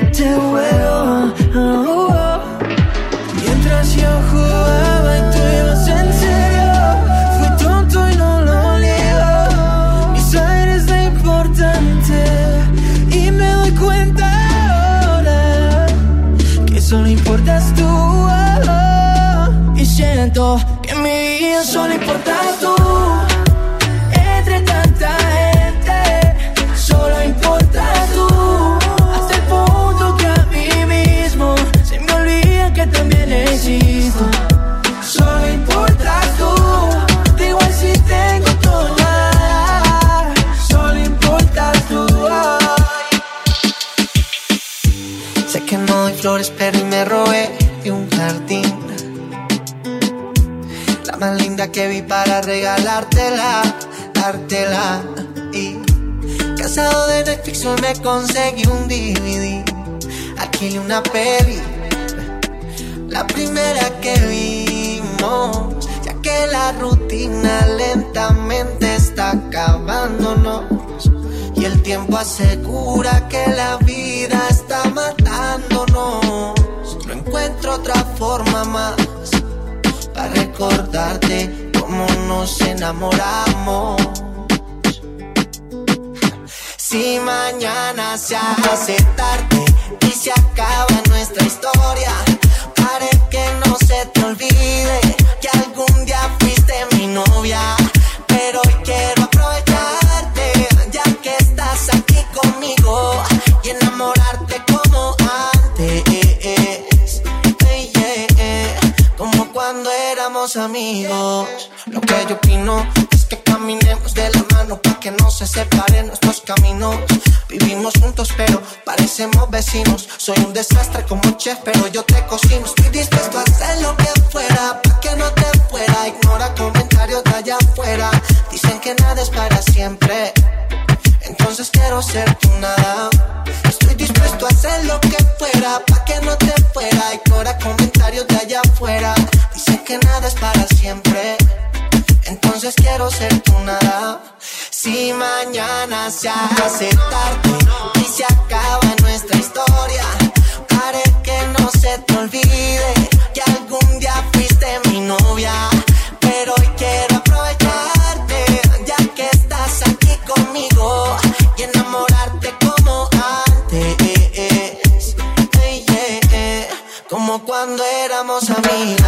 que 51.75 51.89
vi 51.89 52.01
para 52.01 52.39
regalártela, 52.39 53.61
dártela. 54.13 55.01
Y 55.51 55.75
casado 56.55 57.07
de 57.07 57.25
Netflix, 57.25 57.65
hoy 57.65 57.81
me 57.81 57.93
conseguí 58.01 58.65
un 58.65 58.87
DVD. 58.87 59.61
Alquilé 60.37 60.79
una 60.79 61.03
peli, 61.03 61.59
la 63.09 63.27
primera 63.27 63.89
que 63.99 64.13
vimos. 64.31 65.85
Ya 66.05 66.13
que 66.21 66.47
la 66.47 66.71
rutina 66.71 67.67
lentamente 67.67 68.95
está 68.95 69.31
acabándonos. 69.31 70.63
Y 71.55 71.65
el 71.65 71.81
tiempo 71.81 72.15
asegura 72.15 73.27
que 73.27 73.47
la 73.47 73.75
vida 73.79 74.47
está 74.49 74.85
matándonos. 74.91 76.55
No 77.05 77.13
encuentro 77.13 77.73
otra 77.73 77.95
forma 78.17 78.63
más 78.63 78.95
para 80.13 80.29
recordarte 80.29 81.64
nos 82.27 82.61
enamoramos. 82.61 84.01
Si 86.77 87.19
mañana 87.19 88.17
se 88.17 88.35
hace 88.35 88.95
tarde 89.15 89.65
y 90.01 90.11
se 90.11 90.31
acaba 90.31 91.01
nuestra 91.09 91.45
historia, 91.45 92.13
para 92.75 93.09
que 93.29 93.45
no 93.65 93.75
se 93.77 94.05
te 94.13 94.23
olvide 94.23 95.04
los 110.45 110.57
amigos. 110.57 111.71
Lo 111.87 112.01
que 112.01 112.13
yo 112.29 112.35
opino 112.35 112.85
es 113.09 113.25
que 113.25 113.41
caminemos 113.41 114.13
de 114.13 114.29
la 114.29 114.45
mano 114.53 114.79
para 114.79 114.99
que 114.99 115.09
no 115.09 115.31
se 115.31 115.47
separen 115.47 116.05
nuestros 116.05 116.41
caminos. 116.41 116.97
Vivimos 117.49 117.93
juntos, 117.99 118.29
pero 118.37 118.61
parecemos 118.85 119.49
vecinos. 119.49 120.07
Soy 120.17 120.37
un 120.45 120.53
desastre 120.53 121.03
como 121.05 121.23
chef, 121.37 121.57
pero 121.63 121.87
yo 121.87 122.03
te 122.03 122.23
cocino. 122.27 122.63
Estoy 122.63 122.89
dispuesto 122.89 123.39
a 123.39 123.41
hacer 123.41 123.81
lo 123.81 123.97
que 123.97 124.21
fuera 124.29 124.79
para 124.83 124.99
que 124.99 125.15
no 125.15 125.31
te 125.31 125.47
fuera. 125.71 126.07
Ignora 126.09 126.53
comentarios 126.53 127.23
de 127.23 127.31
allá 127.31 127.57
afuera. 127.57 128.11
Dicen 128.51 128.79
que 128.81 128.93
nada 128.93 129.19
es 129.23 129.31
para 129.31 129.59
siempre. 129.63 130.31
Entonces 131.21 131.71
quiero 131.71 132.03
ser 132.03 132.35
tu 132.35 132.49
nada 132.59 133.09
dispuesto 133.97 134.45
a 134.45 134.49
hacer 134.49 134.85
lo 134.85 134.99
que 135.01 135.17
fuera 135.37 135.81
pa' 135.85 136.03
que 136.05 136.19
no 136.21 136.37
te 136.37 136.53
fuera. 136.73 137.13
y 137.13 137.15
Ignora 137.15 137.57
comentarios 137.59 138.27
de 138.27 138.37
allá 138.37 138.61
afuera. 138.61 139.13
Dice 139.53 139.81
que 139.83 139.97
nada 139.97 140.27
es 140.27 140.35
para 140.35 140.67
siempre. 140.67 141.37
Entonces 142.25 142.73
quiero 142.75 143.09
ser 143.09 143.39
tu 143.41 143.57
nada. 143.59 144.21
Si 144.71 145.13
mañana 145.13 146.09
se 146.11 146.29
hace 146.29 146.89
tarde 146.89 147.57
y 147.95 148.03
se 148.05 148.23
acaba 148.25 148.81
nuestra 149.01 149.37
historia, 149.37 150.05
haré 150.83 151.03
que 151.23 151.37
no 151.57 151.69
se 151.71 151.97
te 151.99 152.17
olvide 152.17 152.93
que 153.33 153.41
algún 153.41 153.99
día 153.99 154.15
fuiste 154.33 154.67
mi 154.89 155.01
novia. 155.01 155.53
Pero 156.19 156.53
hoy 156.57 156.69
quiero 156.77 157.14
Tell 168.45 168.61
me. 168.61 169.04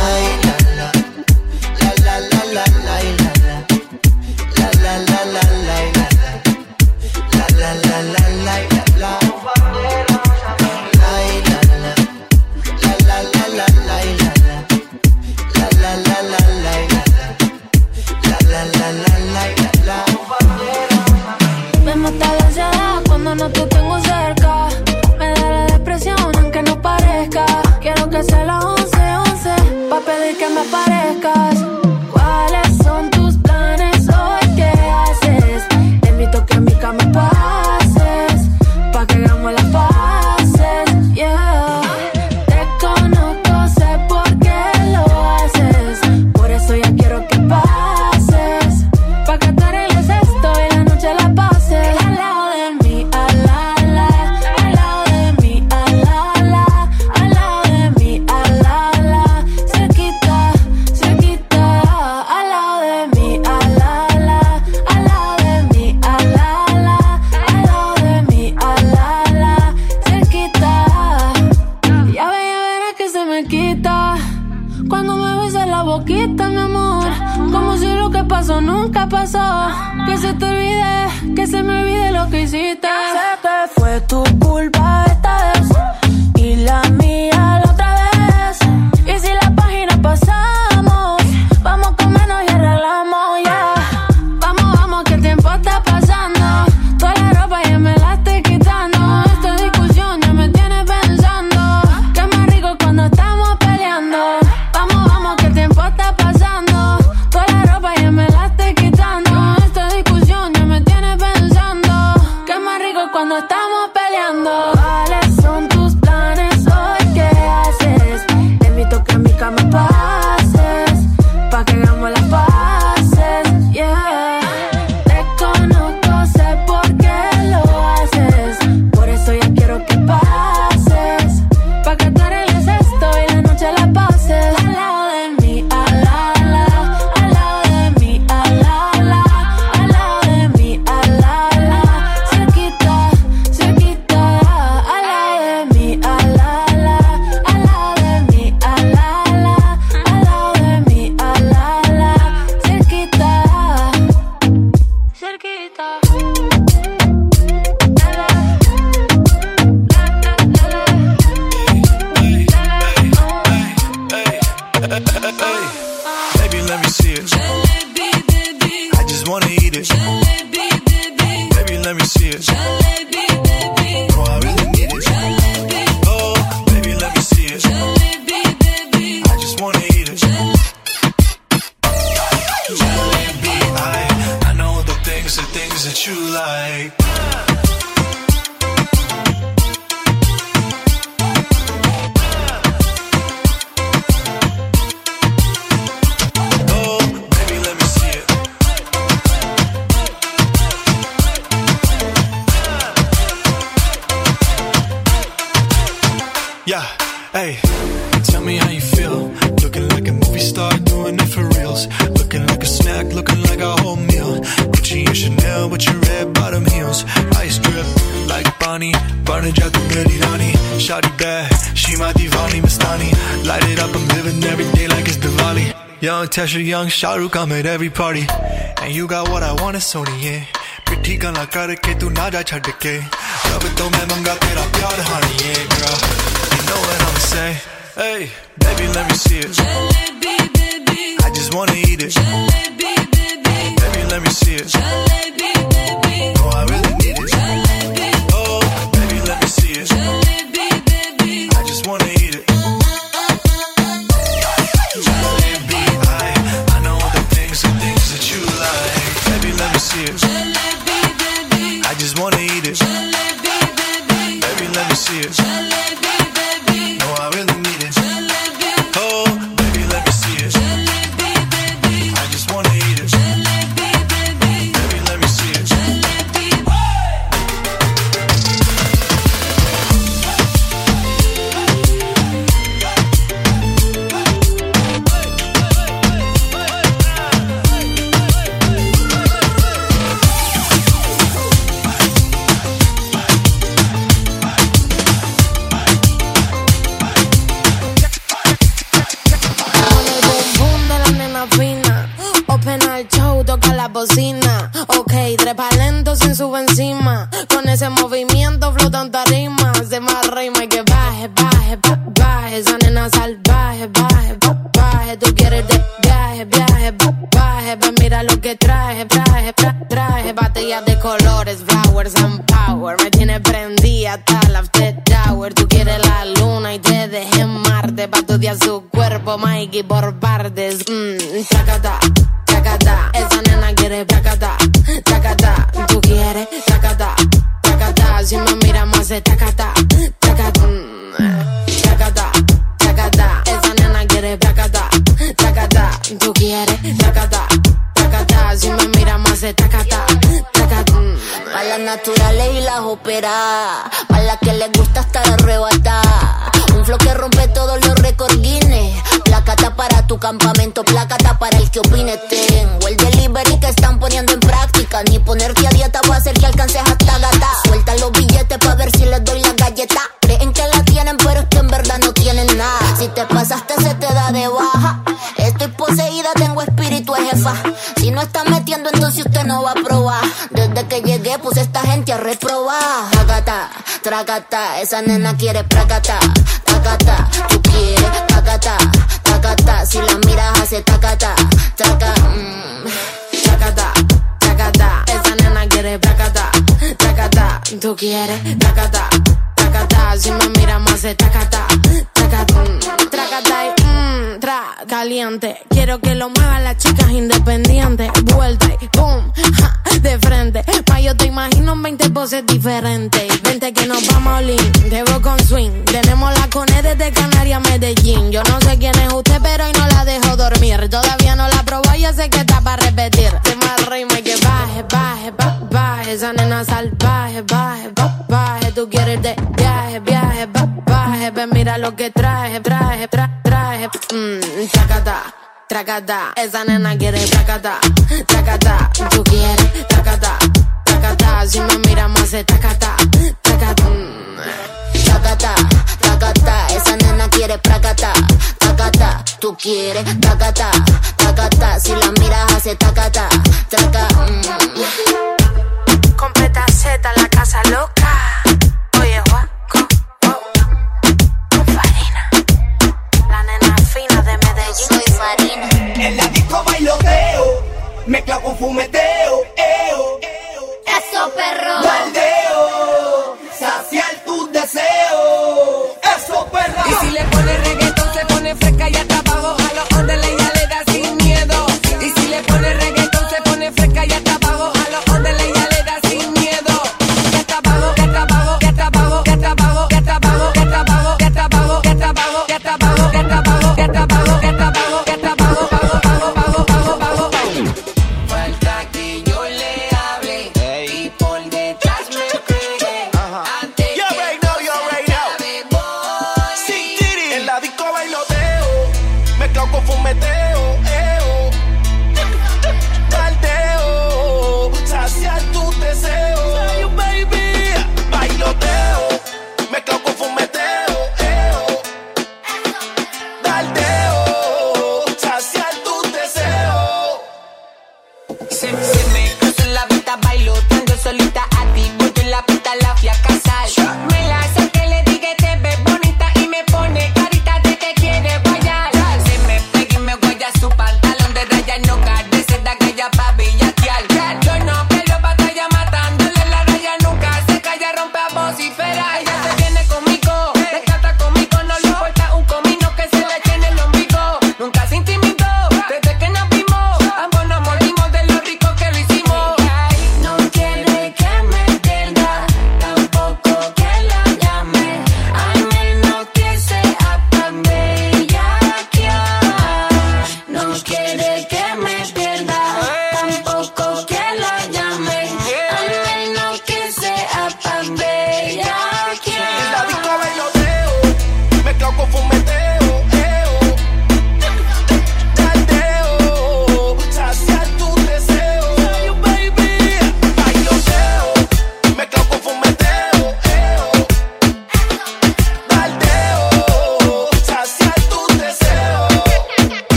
nails, 216.87 217.03
ice 217.35 217.59
drip 217.59 217.85
like 218.27 218.47
Bonnie. 218.59 218.93
Burning 219.23 219.53
jack 219.53 219.71
to 219.71 219.79
Billy 219.89 220.19
Rani. 220.19 220.51
Shotty 220.79 221.17
bad, 221.17 221.51
she 221.75 221.97
my 221.97 222.13
divani 222.13 222.61
Mastani. 222.61 223.11
Light 223.45 223.63
it 223.69 223.79
up, 223.79 223.93
I'm 223.95 224.07
living 224.07 224.43
every 224.43 224.65
day 224.71 224.87
like 224.87 225.07
it's 225.07 225.17
Diwali. 225.17 225.73
Young 226.01 226.27
Tesha, 226.27 226.63
young 226.63 226.87
Shahrukh, 226.87 227.35
I'm 227.35 227.51
at 227.51 227.65
every 227.65 227.89
party. 227.89 228.25
And 228.81 228.93
you 228.93 229.07
got 229.07 229.29
what 229.29 229.43
I 229.43 229.53
want, 229.61 229.75
it's 229.75 229.93
Sony, 229.93 230.23
yeah. 230.23 230.45
पिट्ठी 230.87 231.15
गला 231.19 231.43
करके 231.51 231.93
तू 231.99 232.09
ना 232.15 232.29
जा 232.31 232.41
छड़ 232.47 232.71
के 232.79 232.95
रब 232.97 233.63
तो 233.77 233.89
मैं 233.91 234.05
मंगा 234.07 234.33
तेरा 234.43 234.63
प्यार 234.75 234.99
हानिए 235.09 235.55
girl 235.73 235.97
you 236.55 236.61
know 236.67 236.79
what 236.87 236.99
I'm 237.07 237.19
saying 237.27 237.57
hey 237.97 238.31
baby 238.63 238.87
let 238.95 239.05
me 239.11 239.17
see 239.23 239.39
it 239.39 239.51
Jalebi, 239.59 240.35
baby 240.55 241.01
I 241.25 241.29
just 241.35 241.53
wanna 241.53 241.75
eat 241.75 242.01
it 242.07 242.15
Jalebi, 242.15 242.95
baby 243.11 243.75
baby 243.81 244.01
let 244.13 244.21
me 244.23 244.31
see 244.39 244.55
it 244.55 244.67
Jalebi, 244.77 245.51
baby 245.75 246.33
oh 246.39 246.55
I 246.55 246.63
really 246.71 246.76
see 265.07 265.19
it. 265.21 265.86
traje, 318.77 319.05
traje, 319.05 319.53
tra 319.53 319.75
traje, 319.89 320.33
batallas 320.33 320.85
de 320.85 320.99
colores, 320.99 321.63
flowers 321.65 322.15
and 322.15 322.43
power. 322.45 322.95
Me 323.03 323.09
tiene 323.09 323.39
prendida 323.39 324.13
hasta 324.13 324.49
la 324.49 324.59
after 324.59 325.03
tower. 325.03 325.53
Tú 325.53 325.67
quieres 325.67 325.99
la 326.05 326.25
luna 326.25 326.73
y 326.75 326.79
te 326.79 327.07
dejé 327.07 327.41
en 327.41 327.61
Marte. 327.61 328.07
Pa' 328.07 328.19
estudiar 328.19 328.57
su 328.57 328.87
cuerpo, 328.89 329.37
Mikey, 329.37 329.83
por 329.83 330.19
partes. 330.19 330.85
Mmm, 330.89 331.43
las 351.77 351.97
naturales 351.97 352.47
y 352.55 352.61
las 352.61 352.79
operadas. 352.79 353.89
Pa' 354.07 354.19
las 354.21 354.37
que 354.39 354.53
les 354.53 354.71
gusta 354.71 355.01
estar 355.01 355.27
arrebatada. 355.29 356.51
Un 356.75 356.85
flow 356.85 356.97
que 356.97 357.13
rompe 357.13 357.47
todos 357.49 357.85
los 357.85 357.95
récords 357.95 358.39
Guinness. 358.41 359.01
Placata 359.23 359.75
para 359.75 360.05
tu 360.07 360.17
campamento, 360.17 360.83
placata 360.83 361.37
para 361.37 361.57
el 361.57 361.69
que 361.69 361.79
opine. 361.79 362.17
Tengo 362.29 362.87
el 362.87 362.97
delivery 362.97 363.59
que 363.59 363.69
están 363.69 363.99
poniendo 363.99 364.33
en 364.33 364.39
práctica. 364.39 365.03
Ni 365.03 365.19
ponerte 365.19 365.67
a 365.67 365.69
dieta 365.71 366.01
va 366.09 366.15
a 366.15 366.17
hacer 366.17 366.33
que 366.39 366.45
alcances 366.45 366.81
hasta 366.81 367.19
gata. 367.19 367.47
Suelta 367.65 367.95
los 367.95 368.11
billetes 368.11 368.57
pa' 368.57 368.75
ver 368.75 368.91
si 368.91 369.05
les 369.05 369.23
doy 369.23 369.41
la 369.41 369.53
galleta. 369.53 370.01
Creen 370.21 370.53
que 370.53 370.63
la 370.67 370.83
tienen, 370.83 371.17
pero 371.17 371.41
es 371.41 371.47
que 371.47 371.57
en 371.59 371.67
verdad 371.67 371.99
no 371.99 372.13
tienen 372.13 372.57
nada. 372.57 372.79
Si 372.97 373.07
te 373.09 373.25
pasaste, 373.25 373.75
se 373.81 373.93
te 373.95 374.07
da 374.07 374.31
de 374.31 374.47
baja. 374.47 375.03
Estoy 375.37 375.67
poseída, 375.69 376.29
tengo 376.35 376.61
espíritu 376.61 377.13
de 377.13 377.25
jefa. 377.25 377.53
Si 377.97 378.11
no 378.11 378.21
está 378.21 378.43
entonces 379.17 379.25
usted 379.25 379.47
no 379.47 379.63
va 379.63 379.71
a 379.71 379.75
probar. 379.75 380.21
Desde 380.51 380.87
que 380.87 381.01
llegué, 381.01 381.39
puse 381.39 381.61
esta 381.61 381.81
gente 381.81 382.13
a 382.13 382.17
reprobar. 382.17 383.09
Tracata, 383.11 383.69
tracata, 384.01 384.79
esa 384.81 385.01
nena 385.01 385.35
quiere 385.35 385.63
pracata. 385.63 386.19
Tacata, 386.63 387.27
tú 387.49 387.61
quieres 387.61 388.27
tacata, 388.27 388.77
tacata. 389.23 389.85
Si 389.85 389.99
la 389.99 390.15
miras, 390.25 390.59
hace 390.61 390.81
tacata, 390.81 391.35
traca. 391.75 392.13
mm. 392.29 393.43
Chacata, 393.43 393.93
chacata, 394.39 395.03
esa 395.07 395.35
nena 395.35 395.67
quiere 395.67 395.99
placata, 395.99 396.51
chacata, 396.97 397.61
tú 397.81 397.95
quieres 397.95 398.59
tacata, 398.59 399.09
tacata, 399.55 400.17
si 400.17 400.31
me 400.31 400.49
mira 400.49 400.79
más 400.79 401.01
de 401.01 401.15
tacata, 401.15 401.65
tacata, 402.13 402.53
mm, 402.53 402.75
mmm, 402.75 403.09
tra, 403.09 403.76
caliente, 404.87 405.57
quiero 405.69 405.99
que 405.99 406.15
lo 406.15 406.29
muevan 406.29 406.63
las 406.63 406.77
chicas 406.77 407.11
independientes, 407.11 408.09
vuelta 408.35 408.67
y 408.81 408.87
boom, 408.97 409.31
ja, 409.59 409.81
de 410.01 410.17
frente, 410.19 410.63
pa' 410.85 410.99
yo 411.01 411.15
te 411.15 411.25
imagino 411.27 411.73
en 411.73 411.83
20 411.83 412.09
poses 412.11 412.45
diferentes, 412.45 413.41
vente 413.43 413.73
que 413.73 413.85
nos 413.85 414.05
vamos 414.07 414.33
a 414.33 414.37
Olin, 414.37 414.71
veo 414.89 415.21
con 415.21 415.37
swing, 415.39 415.83
tenemos 415.85 416.33
la 416.39 416.49
cone 416.49 416.81
desde 416.81 417.11
Canarias 417.11 417.61
Medellín, 417.69 418.31
yo 418.31 418.41
no 418.43 418.59
sé 418.61 418.77
quién 418.79 418.97
es 418.99 419.11
usted, 419.13 419.39
pero 419.43 419.65
hoy 419.65 419.71
no 419.73 419.87
la 419.87 420.05
dejo 420.05 420.35
dormir, 420.37 420.89
todavía 420.89 421.35
no 421.35 421.47
la 421.47 421.63
probó, 421.63 421.93
ya 421.95 422.13
sé 422.13 422.29
que 422.29 422.39
está 422.39 422.61
para 422.61 422.81
repetir, 422.83 423.29
te 423.43 423.55
más 423.55 423.77
y 423.99 424.21
que 424.21 424.35
baje, 424.45 424.83
baje, 424.89 425.31
ba- 425.31 425.59
baje, 425.71 426.13
esa 426.13 426.31
nena 426.33 426.63
salvaje, 426.63 427.41
baje, 427.41 427.89
ba- 427.95 428.25
baje, 428.29 428.71
tú 428.71 428.87
quieres 428.89 429.21
de 429.21 429.35
viaje, 429.57 429.99
viaje, 430.01 430.45
ba- 430.45 430.67
baje, 430.85 431.31
ven 431.31 431.49
mira 431.51 431.77
lo 431.77 431.95
que 431.95 432.11
traje, 432.11 432.59
traje, 432.59 433.09
tra- 433.09 433.36
mmm, 434.13 434.67
tracata. 434.71 435.33
Tracata, 435.67 436.31
esa 436.37 436.63
nena 436.63 436.97
quiere 436.97 437.25
tracata, 437.27 437.77
tracata, 438.25 438.89
tú 439.09 439.21
quieres 439.25 439.87
tracata, 439.89 440.37
tracata, 440.85 441.45
si 441.45 441.59
me 441.59 441.77
mira 441.79 442.07
más 442.07 442.31
de 442.31 442.45
tracata, 442.45 442.95
tracata, 443.41 443.83
mm. 443.83 444.17
Tacata, 445.05 445.55
tacata, 445.99 446.67
esa 446.67 446.95
nena 446.95 447.27
quiere 447.29 447.57
pracata, 447.57 448.13
tacata, 448.57 449.25
tú 449.41 449.57
quieres 449.57 450.05
tacata, 450.21 450.71
tacata, 451.17 451.79
si 451.81 451.93
la 451.95 452.11
miras 452.11 452.53
hace 452.53 452.73
tacata, 452.77 453.27
traca, 453.67 454.07
mm. 454.25 456.15
Completa 456.15 456.65
Z, 456.71 457.11
la 457.17 457.27
casa 457.27 457.61
loca. 457.69 457.96
Farina. 465.27 465.67
En 465.95 466.15
la 466.15 466.25
disco 466.27 466.63
bailoteo, 466.63 467.61
mezcla 468.05 468.39
con 468.39 468.57
fumeteo, 468.57 469.43
eo. 469.57 470.19
Eso 470.85 471.31
perro. 471.35 471.83
Baldeo, 471.83 473.37
saciar 473.51 474.23
tus 474.25 474.49
deseos. 474.53 475.97
Eso 476.15 476.47
perra. 476.49 476.83
Y 476.87 477.05
si 477.05 477.11
le 477.11 477.23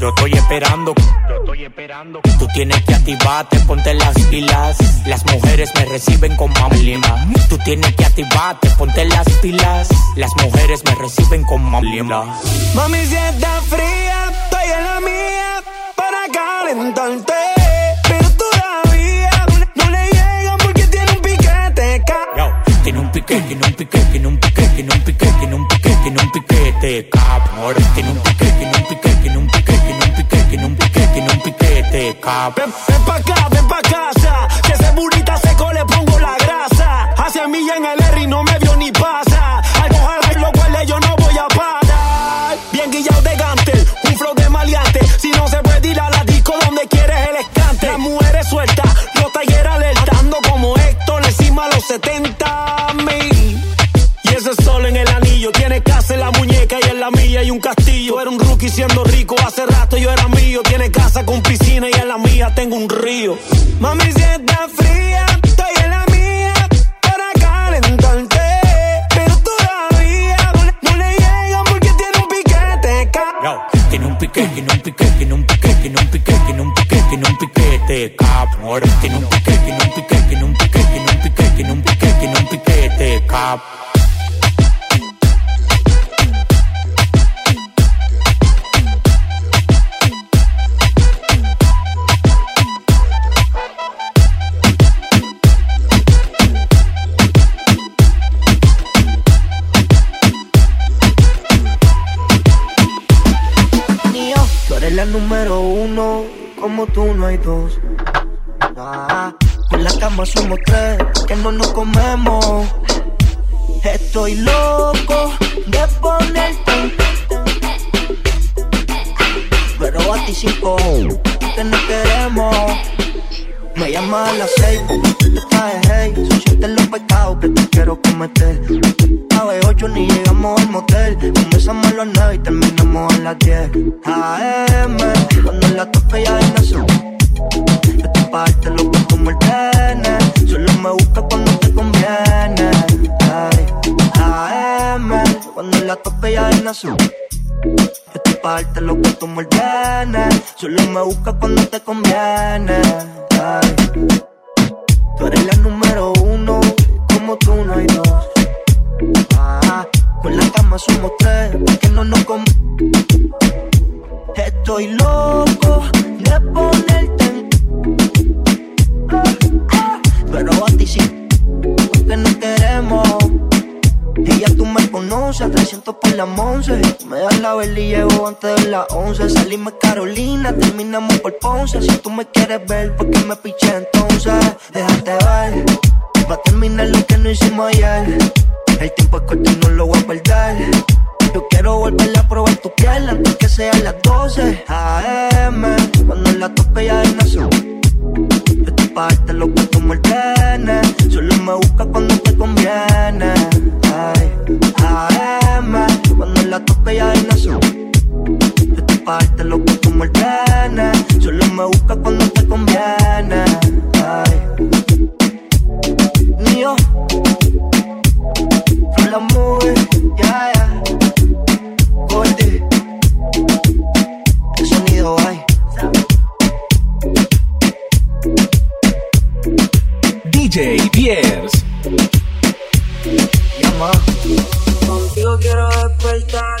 yo 0.00 0.08
estoy 0.10 0.32
esperando. 0.32 0.94
Yo 1.28 1.36
estoy 1.36 1.64
esperando. 1.64 2.20
Tú 2.38 2.46
tienes 2.54 2.82
que 2.84 2.94
activarte, 2.94 3.58
ponte 3.60 3.94
las 3.94 4.14
pilas. 4.30 4.76
Las 5.06 5.24
mujeres 5.26 5.70
me 5.74 5.84
reciben 5.86 6.36
con 6.36 6.52
mamlima. 6.52 7.26
Tú 7.48 7.58
tienes 7.58 7.94
que 7.96 8.04
activarte, 8.04 8.68
ponte 8.70 9.04
las 9.06 9.28
pilas. 9.42 9.88
Las 10.16 10.30
mujeres 10.42 10.82
me 10.84 10.94
reciben 10.94 11.44
con 11.44 11.62
mamlima. 11.62 12.38
Mami, 12.74 12.98
si 13.06 13.14
está 13.16 13.60
fría, 13.62 14.32
estoy 14.44 14.70
en 14.78 14.84
la 14.84 15.00
mía 15.00 15.62
para 15.96 16.18
calentarte. 16.32 17.34
Pero 18.08 18.30
todavía 18.30 19.46
no 19.74 19.90
le 19.90 20.06
llegan 20.10 20.58
porque 20.58 20.86
tiene 20.86 21.10
un 21.12 21.20
piquete. 21.22 22.02
ca- 22.06 22.62
Tiene 22.84 23.00
un 23.00 23.10
pique, 23.12 23.40
tiene 23.40 23.66
un 23.66 23.72
pique, 23.74 23.98
tiene 24.12 24.26
un 24.28 24.38
pique, 24.38 24.62
tiene 24.68 24.94
un 24.94 25.00
pique, 25.02 25.26
tiene 25.38 25.54
un 25.54 25.68
pique, 25.68 25.90
tiene 26.02 26.20
un 26.22 26.30
piquete, 26.32 27.08
cabrón. 27.10 27.74
Tiene 27.94 28.10
un 28.10 28.18
pique, 28.18 28.46
tiene 28.46 28.76
un 28.76 28.84
pique, 28.88 29.10
tiene 29.22 29.38
un 29.38 29.46
pique, 29.48 29.72
tiene 30.56 30.68
un 30.68 30.76
pique, 30.76 31.06
tiene 31.12 31.30
un 31.30 31.40
piquete, 31.40 32.16
cabrón. 32.18 32.72
Ven 32.88 33.04
pa' 33.04 33.16
acá, 33.16 33.48
ven 33.50 33.68
pa' 33.68 33.82
casa. 33.82 34.48
Que 34.62 34.72
ese 34.72 34.90
burrita 34.92 35.36
seco 35.36 35.70
le 35.70 35.84
pongo 35.84 36.18
la 36.18 36.34
grasa. 36.38 37.10
Hacia 37.18 37.46
mí 37.46 37.58
en 37.58 37.84
el 37.84 38.00
R 38.00 38.22
y 38.22 38.26
no 38.26 38.42
me 38.42 38.58
vio 38.58 38.74
ni 38.76 38.90
pasa. 38.90 39.58
Al 39.82 39.88
coger 39.90 40.40
los 40.40 40.52
cuales 40.52 40.88
yo 40.88 40.98
no 40.98 41.14
voy 41.16 41.36
a 41.36 41.46
parar. 41.48 42.56
Bien 42.72 42.90
guillado 42.90 43.20
de 43.20 43.36
gantel, 43.36 43.86
un 44.04 44.16
flow 44.16 44.34
de 44.34 44.48
maleante. 44.48 45.00
Si 45.18 45.30
no 45.32 45.46
se 45.46 45.58
puede 45.58 45.88
ir 45.88 46.00
a 46.00 46.08
la 46.08 46.24
disco 46.24 46.54
donde 46.64 46.86
quieres 46.88 47.18
el 47.28 47.36
escante. 47.36 47.86
Las 47.88 47.98
mujeres 47.98 48.48
sueltas, 48.48 48.94
los 49.16 49.30
talleres 49.32 49.66
alerta. 49.66 50.18
Ando 50.18 50.38
como 50.50 50.74
Héctor 50.76 51.22
encima 51.26 51.66
a 51.66 51.68
los 51.74 51.84
70 51.84 52.94
mil. 53.04 53.62
Y 54.22 54.28
ese 54.28 54.54
sol 54.62 54.86
en 54.86 54.96
el 54.96 55.08
anillo 55.08 55.52
tiene 55.52 55.82
casa 55.82 56.14
en 56.14 56.20
la 56.20 56.30
muñeca 56.30 56.76
y 56.82 56.88
en 56.88 57.00
la 57.00 57.10
mía 57.10 57.40
hay 57.40 57.50
un 57.50 57.60
castillo. 57.60 58.20
Eres 58.20 58.32
un 58.32 58.40
rookie 58.40 58.70
siendo 58.70 59.04
rico, 59.04 59.36
hace 59.46 59.55
tengo 62.56 62.76
un 62.76 62.88
río. 62.88 63.38
Mami, 63.78 64.04
si 64.04 64.22
está 64.22 64.66
fría, 64.74 65.26
estoy 65.42 65.72
en 65.84 65.90
la 65.90 66.04
mía 66.10 66.54
para 67.02 67.30
calentarte. 67.38 68.40
Pero 69.14 69.36
todavía 69.38 70.52
no 70.54 70.64
le, 70.64 70.74
no 70.80 70.96
le 70.96 71.10
llegan 71.12 71.64
porque 71.68 71.90
tiene 72.00 72.18
un 72.18 72.28
piquete. 72.28 73.10
Tiene 73.90 74.06
un 74.06 74.18
pique, 74.18 74.48
tiene 74.48 74.72
un 74.72 74.80
pique, 74.80 75.04
tiene 75.18 75.34
un 75.34 75.44
pique, 75.44 75.74
tiene 75.82 76.00
un 76.00 76.10
pique, 76.10 76.32
tiene 76.46 76.62
un 76.62 76.74
pique, 76.74 77.02
tiene 77.10 77.28
un 77.28 77.38
piquete, 77.38 78.16
cabrón. 78.16 78.82
Tiene 79.00 79.16
un 79.18 79.26
pique, 79.28 79.52
tiene 79.52 79.84
un 79.84 79.90
pique, 79.92 80.16
tiene 80.28 80.44
un 80.44 80.54
pique, 80.54 80.80
tiene 80.80 81.10
un 81.12 81.20
pique, 81.22 81.44
tiene 81.56 81.72
un 81.72 81.82
pique, 81.82 82.12
tiene 82.18 82.38
un 82.38 82.46
piquete, 82.48 83.22
cabrón. 83.28 83.85
El 188.80 188.92
tiempo 188.92 189.16
es 189.16 189.22
corto 189.22 189.50
y 189.50 189.56
no 189.56 189.68
lo 189.70 189.86
voy 189.86 189.98
a 189.98 190.06
perder. 190.06 190.70
Yo 191.34 191.46
quiero 191.48 191.78
volver 191.78 192.18
a 192.18 192.28
probar 192.28 192.56
tu 192.56 192.70
piel 192.74 193.08
antes 193.08 193.36
que 193.36 193.48
sean 193.48 193.82
las 193.82 193.94
12 194.02 194.64
AM, 194.68 195.62
cuando 196.06 196.32
la 196.32 196.54
tope 196.54 196.86
ya 196.86 197.02
en 197.02 197.20
azul. 197.20 197.48
Yo 198.64 198.74
te 198.74 198.88
parte 198.88 199.32
lo 199.32 199.52
que 199.54 199.62
tú 199.64 199.80
me. 199.80 199.96
Solo 201.10 201.34
me 201.36 201.54
busca 201.54 201.86
cuando 201.86 202.18
te 202.18 202.36
conviene. 202.36 203.32
Ay, 203.94 204.32
AM, 204.84 205.86
cuando 206.16 206.42
la 206.42 206.64
tope 206.64 206.96
ya 206.96 207.14
en 207.14 207.30
azul. 207.30 207.60
Yo 208.76 208.84
te 208.84 208.96
parte 208.98 209.44
lo 209.44 209.64
que 209.64 209.72
tú 209.74 209.90
me. 209.90 210.10
Solo 211.20 211.46
me 211.54 211.64
busca 211.64 211.96
cuando 211.96 212.28
te 212.30 212.46
conviene. 212.46 213.44
Ay, 214.04 214.40
mío. 216.54 216.76
El 224.58 224.66
sonido 224.68 225.16
hay. 225.20 225.42
DJ 230.24 230.90
Piers. 230.92 231.64
Llama. 233.58 233.90
Contigo 234.86 235.38
quiero 235.40 235.68
despertar, 235.68 236.60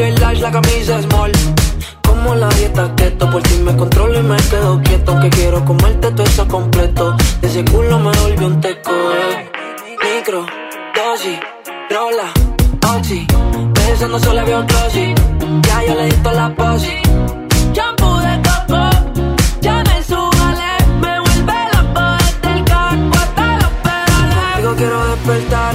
que 0.00 0.10
large, 0.20 0.40
la 0.40 0.50
camisa 0.50 1.02
small. 1.02 1.32
Como 2.02 2.34
la 2.34 2.48
dieta 2.48 2.94
keto, 2.96 3.30
por 3.30 3.42
ti 3.42 3.56
me 3.58 3.76
controlo 3.76 4.18
y 4.18 4.22
me 4.22 4.36
quedo 4.50 4.80
quieto. 4.82 5.20
Que 5.20 5.30
quiero 5.30 5.64
comerte 5.64 6.10
todo 6.10 6.26
eso 6.26 6.48
completo. 6.48 7.16
De 7.40 7.48
ese 7.48 7.64
culo 7.64 7.98
me 7.98 8.12
volvió 8.22 8.46
un 8.46 8.60
teco, 8.60 8.92
eh. 8.92 9.50
Micro, 10.02 10.46
dosis, 10.96 11.38
rola, 11.90 12.28
oxi. 12.94 13.26
Pensando 13.74 14.18
solo 14.18 14.44
veo 14.44 14.64
glossy. 14.66 15.14
Ya 15.66 15.84
yo 15.86 15.94
le 15.94 16.04
di 16.06 16.16
toda 16.24 16.34
la 16.34 16.54
posi. 16.54 16.96
Shampoo 17.74 18.18
de 18.26 18.34
coco, 18.48 18.82
ya 19.60 19.84
me 19.88 20.02
subale. 20.02 20.70
Me 21.02 21.12
vuelve 21.24 21.58
loco 21.74 22.02
desde 22.24 22.58
el 22.58 22.64
carro 22.64 23.10
hasta 23.24 23.46
los 23.62 23.72
pedales. 23.84 24.56
Digo 24.56 24.74
quiero 24.76 24.98
despertar, 25.10 25.74